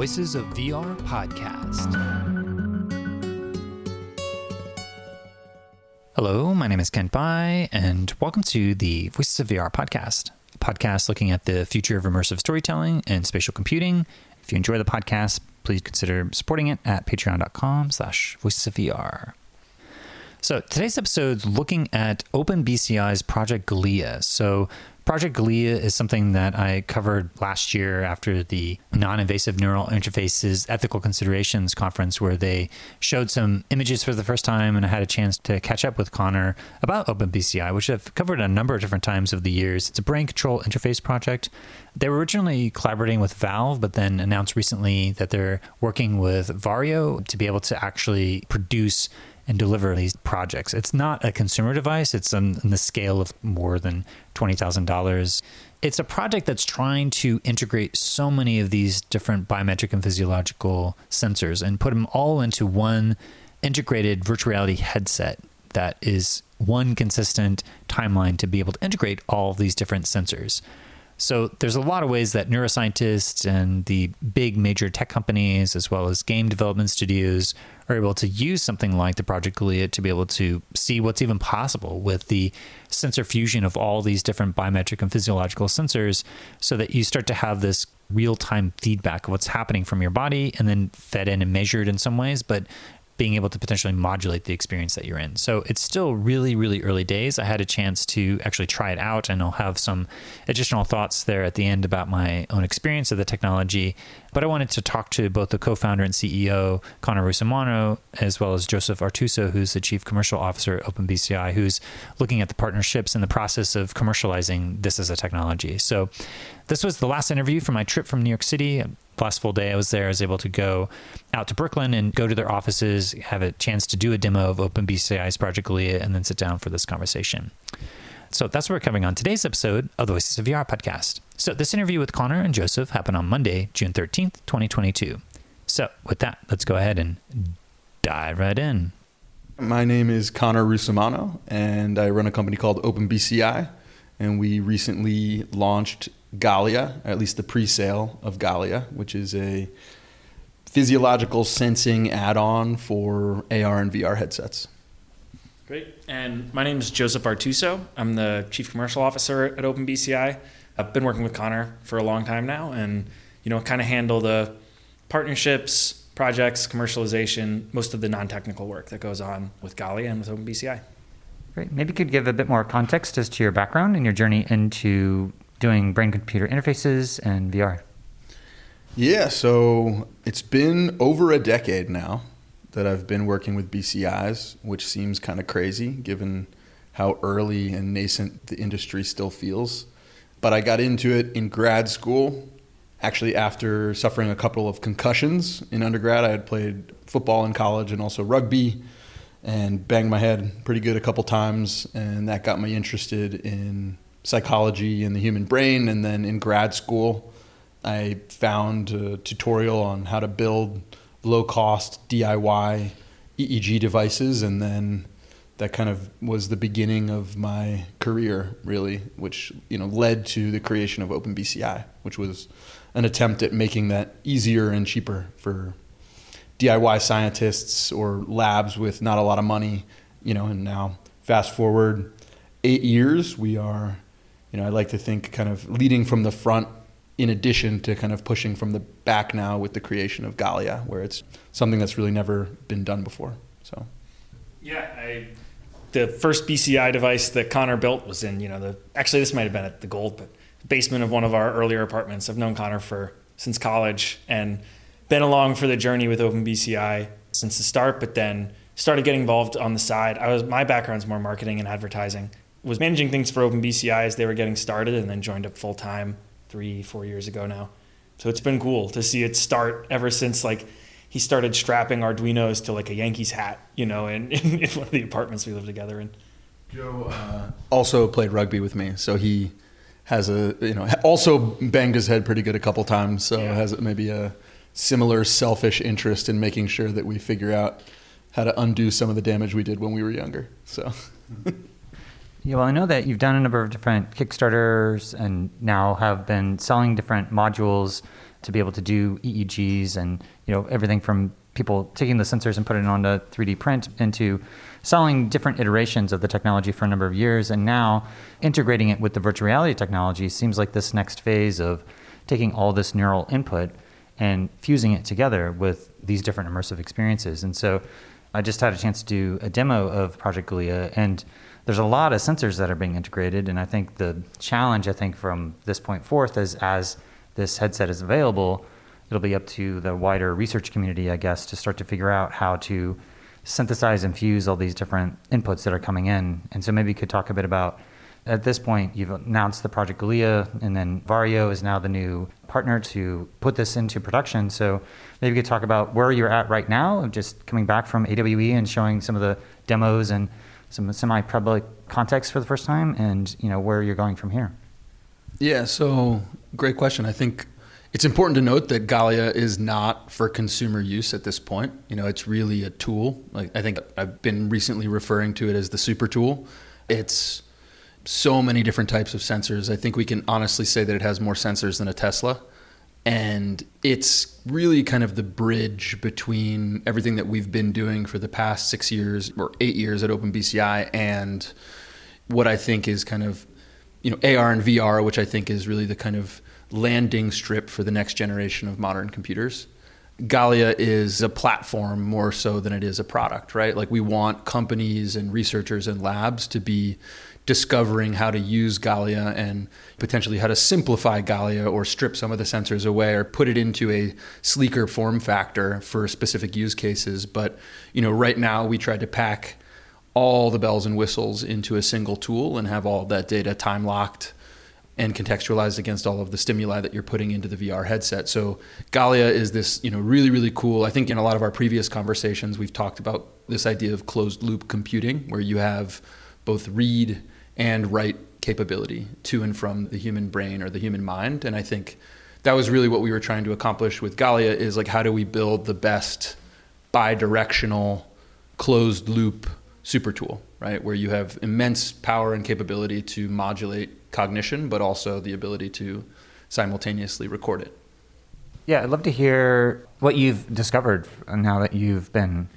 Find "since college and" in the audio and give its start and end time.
253.36-254.60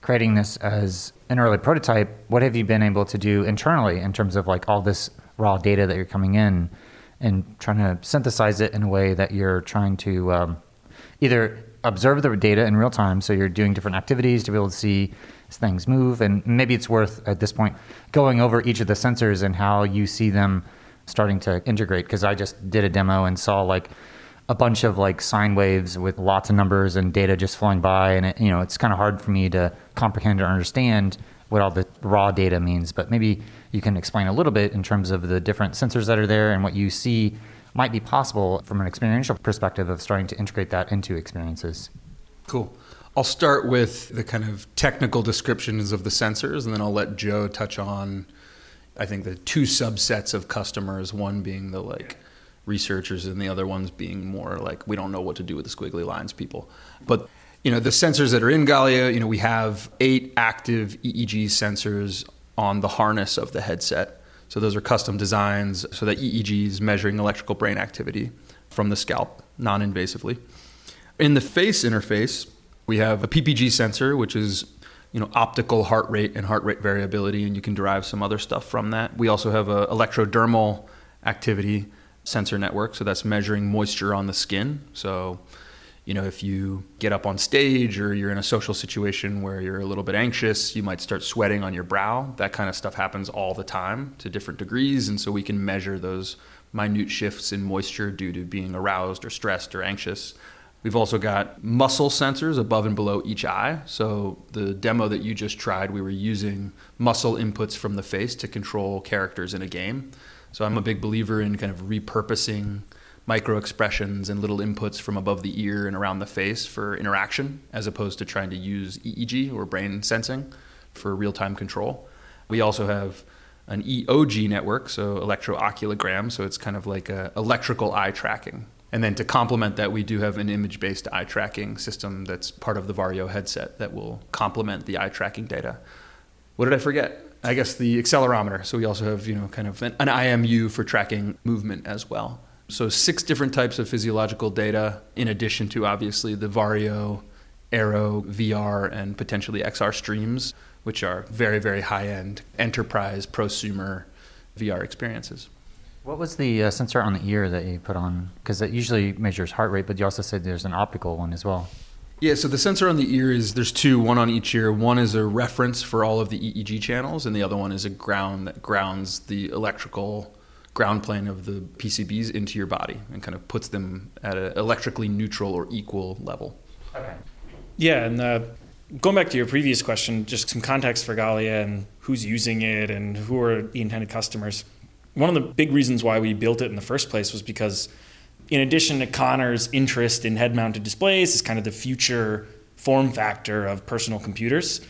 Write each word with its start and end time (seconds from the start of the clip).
creating 0.00 0.34
this 0.34 0.56
as 0.58 1.12
an 1.32 1.38
early 1.38 1.56
prototype. 1.56 2.24
What 2.28 2.42
have 2.42 2.54
you 2.54 2.64
been 2.64 2.82
able 2.82 3.06
to 3.06 3.16
do 3.16 3.42
internally 3.42 4.00
in 4.00 4.12
terms 4.12 4.36
of 4.36 4.46
like 4.46 4.68
all 4.68 4.82
this 4.82 5.10
raw 5.38 5.56
data 5.56 5.86
that 5.86 5.96
you're 5.96 6.04
coming 6.04 6.34
in 6.34 6.68
and 7.20 7.56
trying 7.58 7.78
to 7.78 7.98
synthesize 8.06 8.60
it 8.60 8.74
in 8.74 8.82
a 8.82 8.88
way 8.88 9.14
that 9.14 9.32
you're 9.32 9.62
trying 9.62 9.96
to 9.96 10.32
um, 10.32 10.56
either 11.20 11.64
observe 11.84 12.20
the 12.20 12.36
data 12.36 12.66
in 12.66 12.76
real 12.76 12.90
time, 12.90 13.20
so 13.22 13.32
you're 13.32 13.48
doing 13.48 13.72
different 13.72 13.96
activities 13.96 14.44
to 14.44 14.50
be 14.50 14.56
able 14.58 14.68
to 14.68 14.76
see 14.76 15.12
things 15.50 15.88
move, 15.88 16.20
and 16.20 16.46
maybe 16.46 16.74
it's 16.74 16.88
worth 16.88 17.26
at 17.26 17.40
this 17.40 17.52
point 17.52 17.76
going 18.12 18.40
over 18.40 18.62
each 18.62 18.80
of 18.80 18.86
the 18.86 18.94
sensors 18.94 19.42
and 19.42 19.56
how 19.56 19.84
you 19.84 20.06
see 20.06 20.28
them 20.28 20.62
starting 21.06 21.40
to 21.40 21.64
integrate 21.66 22.04
because 22.04 22.24
I 22.24 22.34
just 22.34 22.70
did 22.70 22.84
a 22.84 22.88
demo 22.88 23.24
and 23.24 23.38
saw 23.38 23.62
like 23.62 23.90
a 24.48 24.54
bunch 24.54 24.84
of 24.84 24.98
like 24.98 25.20
sine 25.20 25.54
waves 25.54 25.96
with 25.96 26.18
lots 26.18 26.50
of 26.50 26.56
numbers 26.56 26.96
and 26.96 27.12
data 27.12 27.36
just 27.36 27.56
flowing 27.56 27.80
by 27.80 28.12
and 28.12 28.26
it, 28.26 28.40
you 28.40 28.50
know 28.50 28.60
it's 28.60 28.76
kind 28.76 28.92
of 28.92 28.98
hard 28.98 29.20
for 29.20 29.30
me 29.30 29.48
to 29.48 29.72
comprehend 29.94 30.40
or 30.40 30.46
understand 30.46 31.16
what 31.48 31.62
all 31.62 31.70
the 31.70 31.86
raw 32.02 32.30
data 32.30 32.58
means 32.58 32.92
but 32.92 33.10
maybe 33.10 33.40
you 33.70 33.80
can 33.80 33.96
explain 33.96 34.26
a 34.26 34.32
little 34.32 34.52
bit 34.52 34.72
in 34.72 34.82
terms 34.82 35.10
of 35.10 35.28
the 35.28 35.40
different 35.40 35.74
sensors 35.74 36.06
that 36.06 36.18
are 36.18 36.26
there 36.26 36.52
and 36.52 36.62
what 36.62 36.74
you 36.74 36.90
see 36.90 37.34
might 37.74 37.92
be 37.92 38.00
possible 38.00 38.60
from 38.64 38.80
an 38.80 38.86
experiential 38.86 39.36
perspective 39.36 39.88
of 39.88 40.02
starting 40.02 40.26
to 40.26 40.38
integrate 40.38 40.70
that 40.70 40.92
into 40.92 41.16
experiences. 41.16 41.88
Cool. 42.46 42.70
I'll 43.16 43.24
start 43.24 43.66
with 43.66 44.10
the 44.10 44.24
kind 44.24 44.44
of 44.44 44.66
technical 44.76 45.22
descriptions 45.22 45.92
of 45.92 46.04
the 46.04 46.10
sensors 46.10 46.64
and 46.64 46.74
then 46.74 46.80
I'll 46.80 46.92
let 46.92 47.16
Joe 47.16 47.48
touch 47.48 47.78
on 47.78 48.26
I 48.94 49.06
think 49.06 49.24
the 49.24 49.36
two 49.36 49.62
subsets 49.62 50.34
of 50.34 50.48
customers, 50.48 51.14
one 51.14 51.40
being 51.40 51.70
the 51.70 51.82
like 51.82 52.18
researchers 52.66 53.26
and 53.26 53.40
the 53.40 53.48
other 53.48 53.66
ones 53.66 53.90
being 53.90 54.26
more 54.26 54.58
like 54.58 54.86
we 54.86 54.96
don't 54.96 55.10
know 55.10 55.20
what 55.20 55.36
to 55.36 55.42
do 55.42 55.56
with 55.56 55.64
the 55.64 55.70
squiggly 55.70 56.04
lines 56.04 56.32
people. 56.32 56.68
But 57.06 57.28
you 57.64 57.70
know, 57.70 57.80
the 57.80 57.90
sensors 57.90 58.32
that 58.32 58.42
are 58.42 58.50
in 58.50 58.66
Galea, 58.66 59.12
you 59.12 59.20
know, 59.20 59.26
we 59.26 59.38
have 59.38 59.90
eight 60.00 60.32
active 60.36 60.96
EEG 61.02 61.46
sensors 61.46 62.28
on 62.58 62.80
the 62.80 62.88
harness 62.88 63.38
of 63.38 63.52
the 63.52 63.60
headset. 63.60 64.20
So 64.48 64.60
those 64.60 64.76
are 64.76 64.80
custom 64.80 65.16
designs 65.16 65.86
so 65.96 66.04
that 66.06 66.18
EEG 66.18 66.66
is 66.66 66.80
measuring 66.80 67.18
electrical 67.18 67.54
brain 67.54 67.78
activity 67.78 68.30
from 68.68 68.90
the 68.90 68.96
scalp 68.96 69.42
non-invasively. 69.58 70.38
In 71.18 71.34
the 71.34 71.40
face 71.40 71.84
interface, 71.84 72.48
we 72.86 72.98
have 72.98 73.22
a 73.22 73.28
PPG 73.28 73.70
sensor, 73.70 74.16
which 74.16 74.34
is 74.34 74.66
you 75.12 75.20
know 75.20 75.30
optical 75.34 75.84
heart 75.84 76.08
rate 76.10 76.32
and 76.34 76.46
heart 76.46 76.64
rate 76.64 76.80
variability, 76.80 77.44
and 77.44 77.54
you 77.54 77.62
can 77.62 77.74
derive 77.74 78.04
some 78.04 78.22
other 78.22 78.38
stuff 78.38 78.64
from 78.64 78.90
that. 78.90 79.16
We 79.16 79.28
also 79.28 79.50
have 79.50 79.68
a 79.68 79.86
electrodermal 79.86 80.86
activity 81.24 81.86
sensor 82.24 82.58
network, 82.58 82.94
so 82.94 83.04
that's 83.04 83.24
measuring 83.24 83.70
moisture 83.70 84.14
on 84.14 84.26
the 84.26 84.32
skin. 84.32 84.80
So 84.92 85.40
you 86.04 86.14
know 86.14 86.24
if 86.24 86.42
you 86.42 86.84
get 86.98 87.12
up 87.12 87.26
on 87.26 87.38
stage 87.38 88.00
or 88.00 88.12
you're 88.12 88.32
in 88.32 88.38
a 88.38 88.42
social 88.42 88.74
situation 88.74 89.40
where 89.40 89.60
you're 89.60 89.80
a 89.80 89.86
little 89.86 90.04
bit 90.04 90.14
anxious, 90.14 90.74
you 90.74 90.82
might 90.82 91.00
start 91.00 91.22
sweating 91.22 91.62
on 91.62 91.74
your 91.74 91.84
brow. 91.84 92.32
That 92.36 92.52
kind 92.52 92.68
of 92.68 92.76
stuff 92.76 92.94
happens 92.94 93.28
all 93.28 93.54
the 93.54 93.64
time 93.64 94.14
to 94.18 94.28
different 94.28 94.58
degrees, 94.58 95.08
and 95.08 95.20
so 95.20 95.32
we 95.32 95.42
can 95.42 95.64
measure 95.64 95.98
those 95.98 96.36
minute 96.72 97.10
shifts 97.10 97.52
in 97.52 97.62
moisture 97.62 98.10
due 98.10 98.32
to 98.32 98.44
being 98.44 98.74
aroused 98.74 99.24
or 99.24 99.30
stressed 99.30 99.74
or 99.74 99.82
anxious 99.82 100.34
We've 100.82 100.96
also 100.96 101.16
got 101.16 101.62
muscle 101.62 102.10
sensors 102.10 102.58
above 102.58 102.86
and 102.86 102.96
below 102.96 103.22
each 103.24 103.44
eye. 103.44 103.80
So 103.86 104.42
the 104.50 104.74
demo 104.74 105.08
that 105.08 105.22
you 105.22 105.34
just 105.34 105.58
tried, 105.58 105.92
we 105.92 106.00
were 106.00 106.10
using 106.10 106.72
muscle 106.98 107.34
inputs 107.34 107.76
from 107.76 107.94
the 107.94 108.02
face 108.02 108.34
to 108.36 108.48
control 108.48 109.00
characters 109.00 109.54
in 109.54 109.62
a 109.62 109.68
game. 109.68 110.10
So 110.52 110.64
I'm 110.64 110.76
a 110.76 110.82
big 110.82 111.00
believer 111.00 111.40
in 111.40 111.56
kind 111.56 111.72
of 111.72 111.82
repurposing 111.82 112.82
micro 113.26 113.56
expressions 113.56 114.28
and 114.28 114.40
little 114.40 114.58
inputs 114.58 115.00
from 115.00 115.16
above 115.16 115.42
the 115.42 115.60
ear 115.60 115.86
and 115.86 115.96
around 115.96 116.18
the 116.18 116.26
face 116.26 116.66
for 116.66 116.96
interaction 116.96 117.62
as 117.72 117.86
opposed 117.86 118.18
to 118.18 118.24
trying 118.24 118.50
to 118.50 118.56
use 118.56 118.98
EEG 118.98 119.52
or 119.52 119.64
brain 119.64 120.02
sensing 120.02 120.52
for 120.92 121.14
real-time 121.16 121.54
control. 121.54 122.08
We 122.48 122.60
also 122.60 122.86
have 122.86 123.24
an 123.66 123.82
EOG 123.84 124.48
network, 124.48 124.88
so 124.88 125.16
electrooculogram, 125.16 126.30
so 126.30 126.44
it's 126.44 126.58
kind 126.58 126.76
of 126.76 126.86
like 126.86 127.08
a 127.08 127.32
electrical 127.36 127.94
eye 127.94 128.10
tracking. 128.10 128.66
And 128.90 129.02
then 129.02 129.14
to 129.14 129.24
complement 129.24 129.76
that, 129.76 129.90
we 129.90 130.02
do 130.02 130.18
have 130.18 130.36
an 130.36 130.50
image 130.50 130.80
based 130.80 131.08
eye 131.12 131.24
tracking 131.24 131.78
system 131.78 132.26
that's 132.26 132.50
part 132.50 132.76
of 132.76 132.88
the 132.88 132.92
Varjo 132.92 133.30
headset 133.30 133.78
that 133.78 133.94
will 133.94 134.20
complement 134.32 134.84
the 134.84 134.98
eye 134.98 135.08
tracking 135.08 135.46
data. 135.46 135.78
What 136.56 136.66
did 136.66 136.74
I 136.74 136.78
forget? 136.78 137.31
I 137.42 137.54
guess 137.54 137.74
the 137.74 138.00
accelerometer. 138.00 138.64
So 138.64 138.78
we 138.78 138.84
also 138.84 139.04
have, 139.04 139.26
you 139.26 139.34
know, 139.34 139.48
kind 139.48 139.66
of 139.66 139.82
an, 139.82 139.96
an 139.98 140.08
IMU 140.08 140.70
for 140.70 140.84
tracking 140.84 141.38
movement 141.44 141.86
as 141.86 142.08
well. 142.08 142.40
So 142.68 142.88
six 142.88 143.22
different 143.22 143.52
types 143.52 143.78
of 143.78 143.88
physiological 143.88 144.50
data, 144.50 145.02
in 145.16 145.28
addition 145.28 145.68
to 145.70 145.84
obviously 145.84 146.34
the 146.34 146.48
Varjo, 146.48 147.22
Aero, 147.72 148.22
VR, 148.28 148.90
and 148.92 149.16
potentially 149.16 149.62
XR 149.62 149.92
streams, 149.94 150.54
which 150.84 151.02
are 151.02 151.22
very, 151.30 151.58
very 151.58 151.80
high 151.80 152.08
end 152.08 152.42
enterprise 152.58 153.26
prosumer 153.26 154.04
VR 154.56 154.82
experiences. 154.82 155.48
What 156.04 156.18
was 156.18 156.36
the 156.36 156.64
uh, 156.64 156.70
sensor 156.70 157.00
on 157.00 157.12
the 157.12 157.24
ear 157.24 157.48
that 157.48 157.64
you 157.64 157.78
put 157.78 157.96
on? 157.96 158.30
Because 158.42 158.60
it 158.60 158.70
usually 158.70 159.12
measures 159.12 159.52
heart 159.52 159.70
rate, 159.70 159.86
but 159.86 159.98
you 159.98 160.04
also 160.04 160.22
said 160.22 160.42
there's 160.44 160.64
an 160.64 160.74
optical 160.74 161.16
one 161.16 161.32
as 161.32 161.44
well. 161.44 161.68
Yeah, 162.22 162.34
so 162.36 162.46
the 162.46 162.56
sensor 162.56 162.88
on 162.88 162.98
the 162.98 163.16
ear 163.16 163.32
is 163.32 163.54
there's 163.54 163.72
two, 163.72 163.98
one 163.98 164.16
on 164.16 164.30
each 164.30 164.54
ear. 164.54 164.72
One 164.72 164.96
is 164.96 165.16
a 165.16 165.24
reference 165.24 165.82
for 165.82 166.04
all 166.04 166.20
of 166.20 166.28
the 166.28 166.38
EEG 166.38 166.80
channels, 166.80 167.26
and 167.26 167.34
the 167.34 167.42
other 167.42 167.56
one 167.56 167.72
is 167.72 167.84
a 167.84 167.90
ground 167.90 168.46
that 168.46 168.62
grounds 168.62 169.18
the 169.18 169.48
electrical 169.48 170.32
ground 170.72 171.02
plane 171.02 171.26
of 171.26 171.46
the 171.46 171.54
PCBs 171.78 172.30
into 172.30 172.58
your 172.58 172.68
body 172.68 173.00
and 173.12 173.24
kind 173.24 173.34
of 173.34 173.48
puts 173.48 173.66
them 173.66 174.12
at 174.22 174.38
an 174.38 174.56
electrically 174.56 175.08
neutral 175.08 175.52
or 175.52 175.66
equal 175.72 176.16
level. 176.20 176.56
Okay. 176.94 177.12
Yeah, 177.76 178.04
and 178.04 178.20
uh, 178.20 178.42
going 179.00 179.16
back 179.16 179.28
to 179.30 179.36
your 179.36 179.46
previous 179.46 179.82
question, 179.82 180.24
just 180.24 180.48
some 180.48 180.60
context 180.62 181.04
for 181.04 181.16
Galea 181.16 181.64
and 181.64 181.86
who's 181.98 182.24
using 182.24 182.62
it 182.62 182.88
and 182.88 183.16
who 183.16 183.40
are 183.40 183.62
the 183.62 183.80
intended 183.80 184.10
customers. 184.10 184.64
One 185.14 185.28
of 185.28 185.34
the 185.34 185.40
big 185.40 185.72
reasons 185.72 186.04
why 186.04 186.20
we 186.20 186.34
built 186.34 186.62
it 186.62 186.66
in 186.66 186.76
the 186.76 186.82
first 186.82 187.10
place 187.10 187.32
was 187.32 187.42
because, 187.42 187.88
in 188.52 188.60
addition 188.60 188.98
to 188.98 189.06
Connor's 189.06 189.70
interest 189.72 190.26
in 190.26 190.36
head 190.36 190.54
mounted 190.54 190.82
displays, 190.82 191.34
is 191.34 191.40
kind 191.40 191.58
of 191.58 191.64
the 191.64 191.70
future 191.70 192.46
form 192.76 193.10
factor 193.10 193.66
of 193.66 193.86
personal 193.86 194.20
computers. 194.20 194.82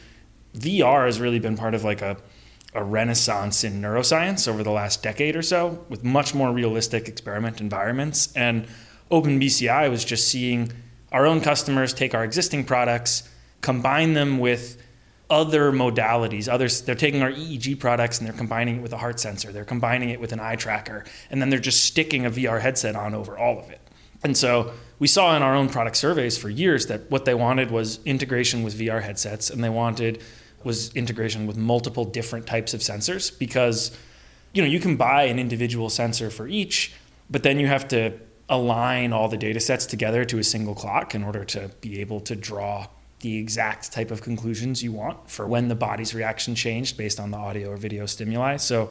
VR 0.57 1.07
has 1.07 1.21
really 1.21 1.39
been 1.39 1.57
part 1.57 1.73
of 1.73 1.85
like 1.85 2.03
a, 2.03 2.17
a 2.75 2.83
renaissance 2.83 3.63
in 3.63 3.81
neuroscience 3.81 4.49
over 4.49 4.65
the 4.65 4.73
last 4.73 5.01
decade 5.05 5.37
or 5.37 5.43
so 5.43 5.85
with 5.89 6.03
much 6.03 6.35
more 6.35 6.51
realistic 6.53 7.07
experiment 7.07 7.61
environments. 7.61 8.35
And 8.35 8.67
OpenBCI 9.13 9.89
was 9.89 10.05
just 10.05 10.27
seeing 10.27 10.73
our 11.13 11.25
own 11.25 11.41
customers 11.41 11.95
take 11.95 12.15
our 12.15 12.25
existing 12.25 12.65
products, 12.65 13.29
combine 13.61 14.15
them 14.15 14.41
with 14.41 14.82
other 15.33 15.73
modalities. 15.73 16.47
Others, 16.47 16.83
they're 16.83 16.95
taking 16.95 17.23
our 17.23 17.33
EEG 17.33 17.81
products 17.81 18.19
and 18.19 18.27
they're 18.27 18.37
combining 18.37 18.77
it 18.77 18.83
with 18.83 18.93
a 18.93 18.99
heart 18.99 19.19
sensor. 19.19 19.51
They're 19.51 19.65
combining 19.65 20.11
it 20.11 20.21
with 20.21 20.33
an 20.33 20.41
eye 20.41 20.57
tracker, 20.57 21.05
and 21.31 21.41
then 21.41 21.49
they're 21.49 21.59
just 21.59 21.87
sticking 21.87 22.27
a 22.27 22.31
VR 22.31 22.61
headset 22.61 22.95
on 22.95 23.15
over 23.15 23.37
all 23.39 23.59
of 23.59 23.71
it. 23.71 23.81
And 24.23 24.37
so 24.37 24.75
we 24.99 25.09
saw 25.09 25.35
in 25.35 25.43
our 25.43 25.55
own 25.55 25.71
product 25.71 25.97
surveys 25.97 26.37
for 26.37 26.51
years 26.51 26.87
that 26.89 27.11
what 27.11 27.25
they 27.25 27.35
wanted 27.35 27.71
was 27.71 27.99
integration 28.05 28.63
with 28.63 28.79
VR 28.79 29.03
headsets, 29.03 29.49
and 29.49 29.65
they 29.65 29.71
wanted 29.71 30.23
was 30.65 30.95
integration 30.95 31.47
with 31.47 31.57
multiple 31.57 32.05
different 32.05 32.47
types 32.47 32.75
of 32.75 32.81
sensors 32.81 33.37
because 33.37 33.91
you 34.53 34.63
know 34.63 34.69
you 34.69 34.79
can 34.79 34.97
buy 34.97 35.25
an 35.25 35.39
individual 35.39 35.89
sensor 35.89 36.29
for 36.29 36.47
each, 36.47 36.93
but 37.31 37.43
then 37.43 37.59
you 37.59 37.67
have 37.67 37.89
to 37.89 38.13
align 38.51 39.15
all 39.15 39.29
the 39.29 39.39
data 39.39 39.61
sets 39.61 39.87
together 39.87 40.27
to 40.27 40.39
a 40.39 40.45
single 40.45 40.75
clock 40.75 41.15
in 41.15 41.25
order 41.25 41.43
to 41.43 41.71
be 41.81 42.01
able 42.03 42.21
to 42.21 42.37
draw 42.37 42.87
the 43.23 43.39
exact 43.39 43.91
type 43.93 44.11
of 44.11 44.21
conclusions 44.21 44.83
you 44.83 44.93
want 44.93 45.31
for 45.31 45.47
when 45.47 45.69
the 45.69 45.75
body's 45.75 46.15
reaction 46.15 46.55
changed 46.55 46.97
based 46.97 47.19
on 47.19 47.31
the 47.31 47.37
audio 47.37 47.71
or 47.71 47.77
video 47.77 48.05
stimuli. 48.05 48.57
So, 48.59 48.91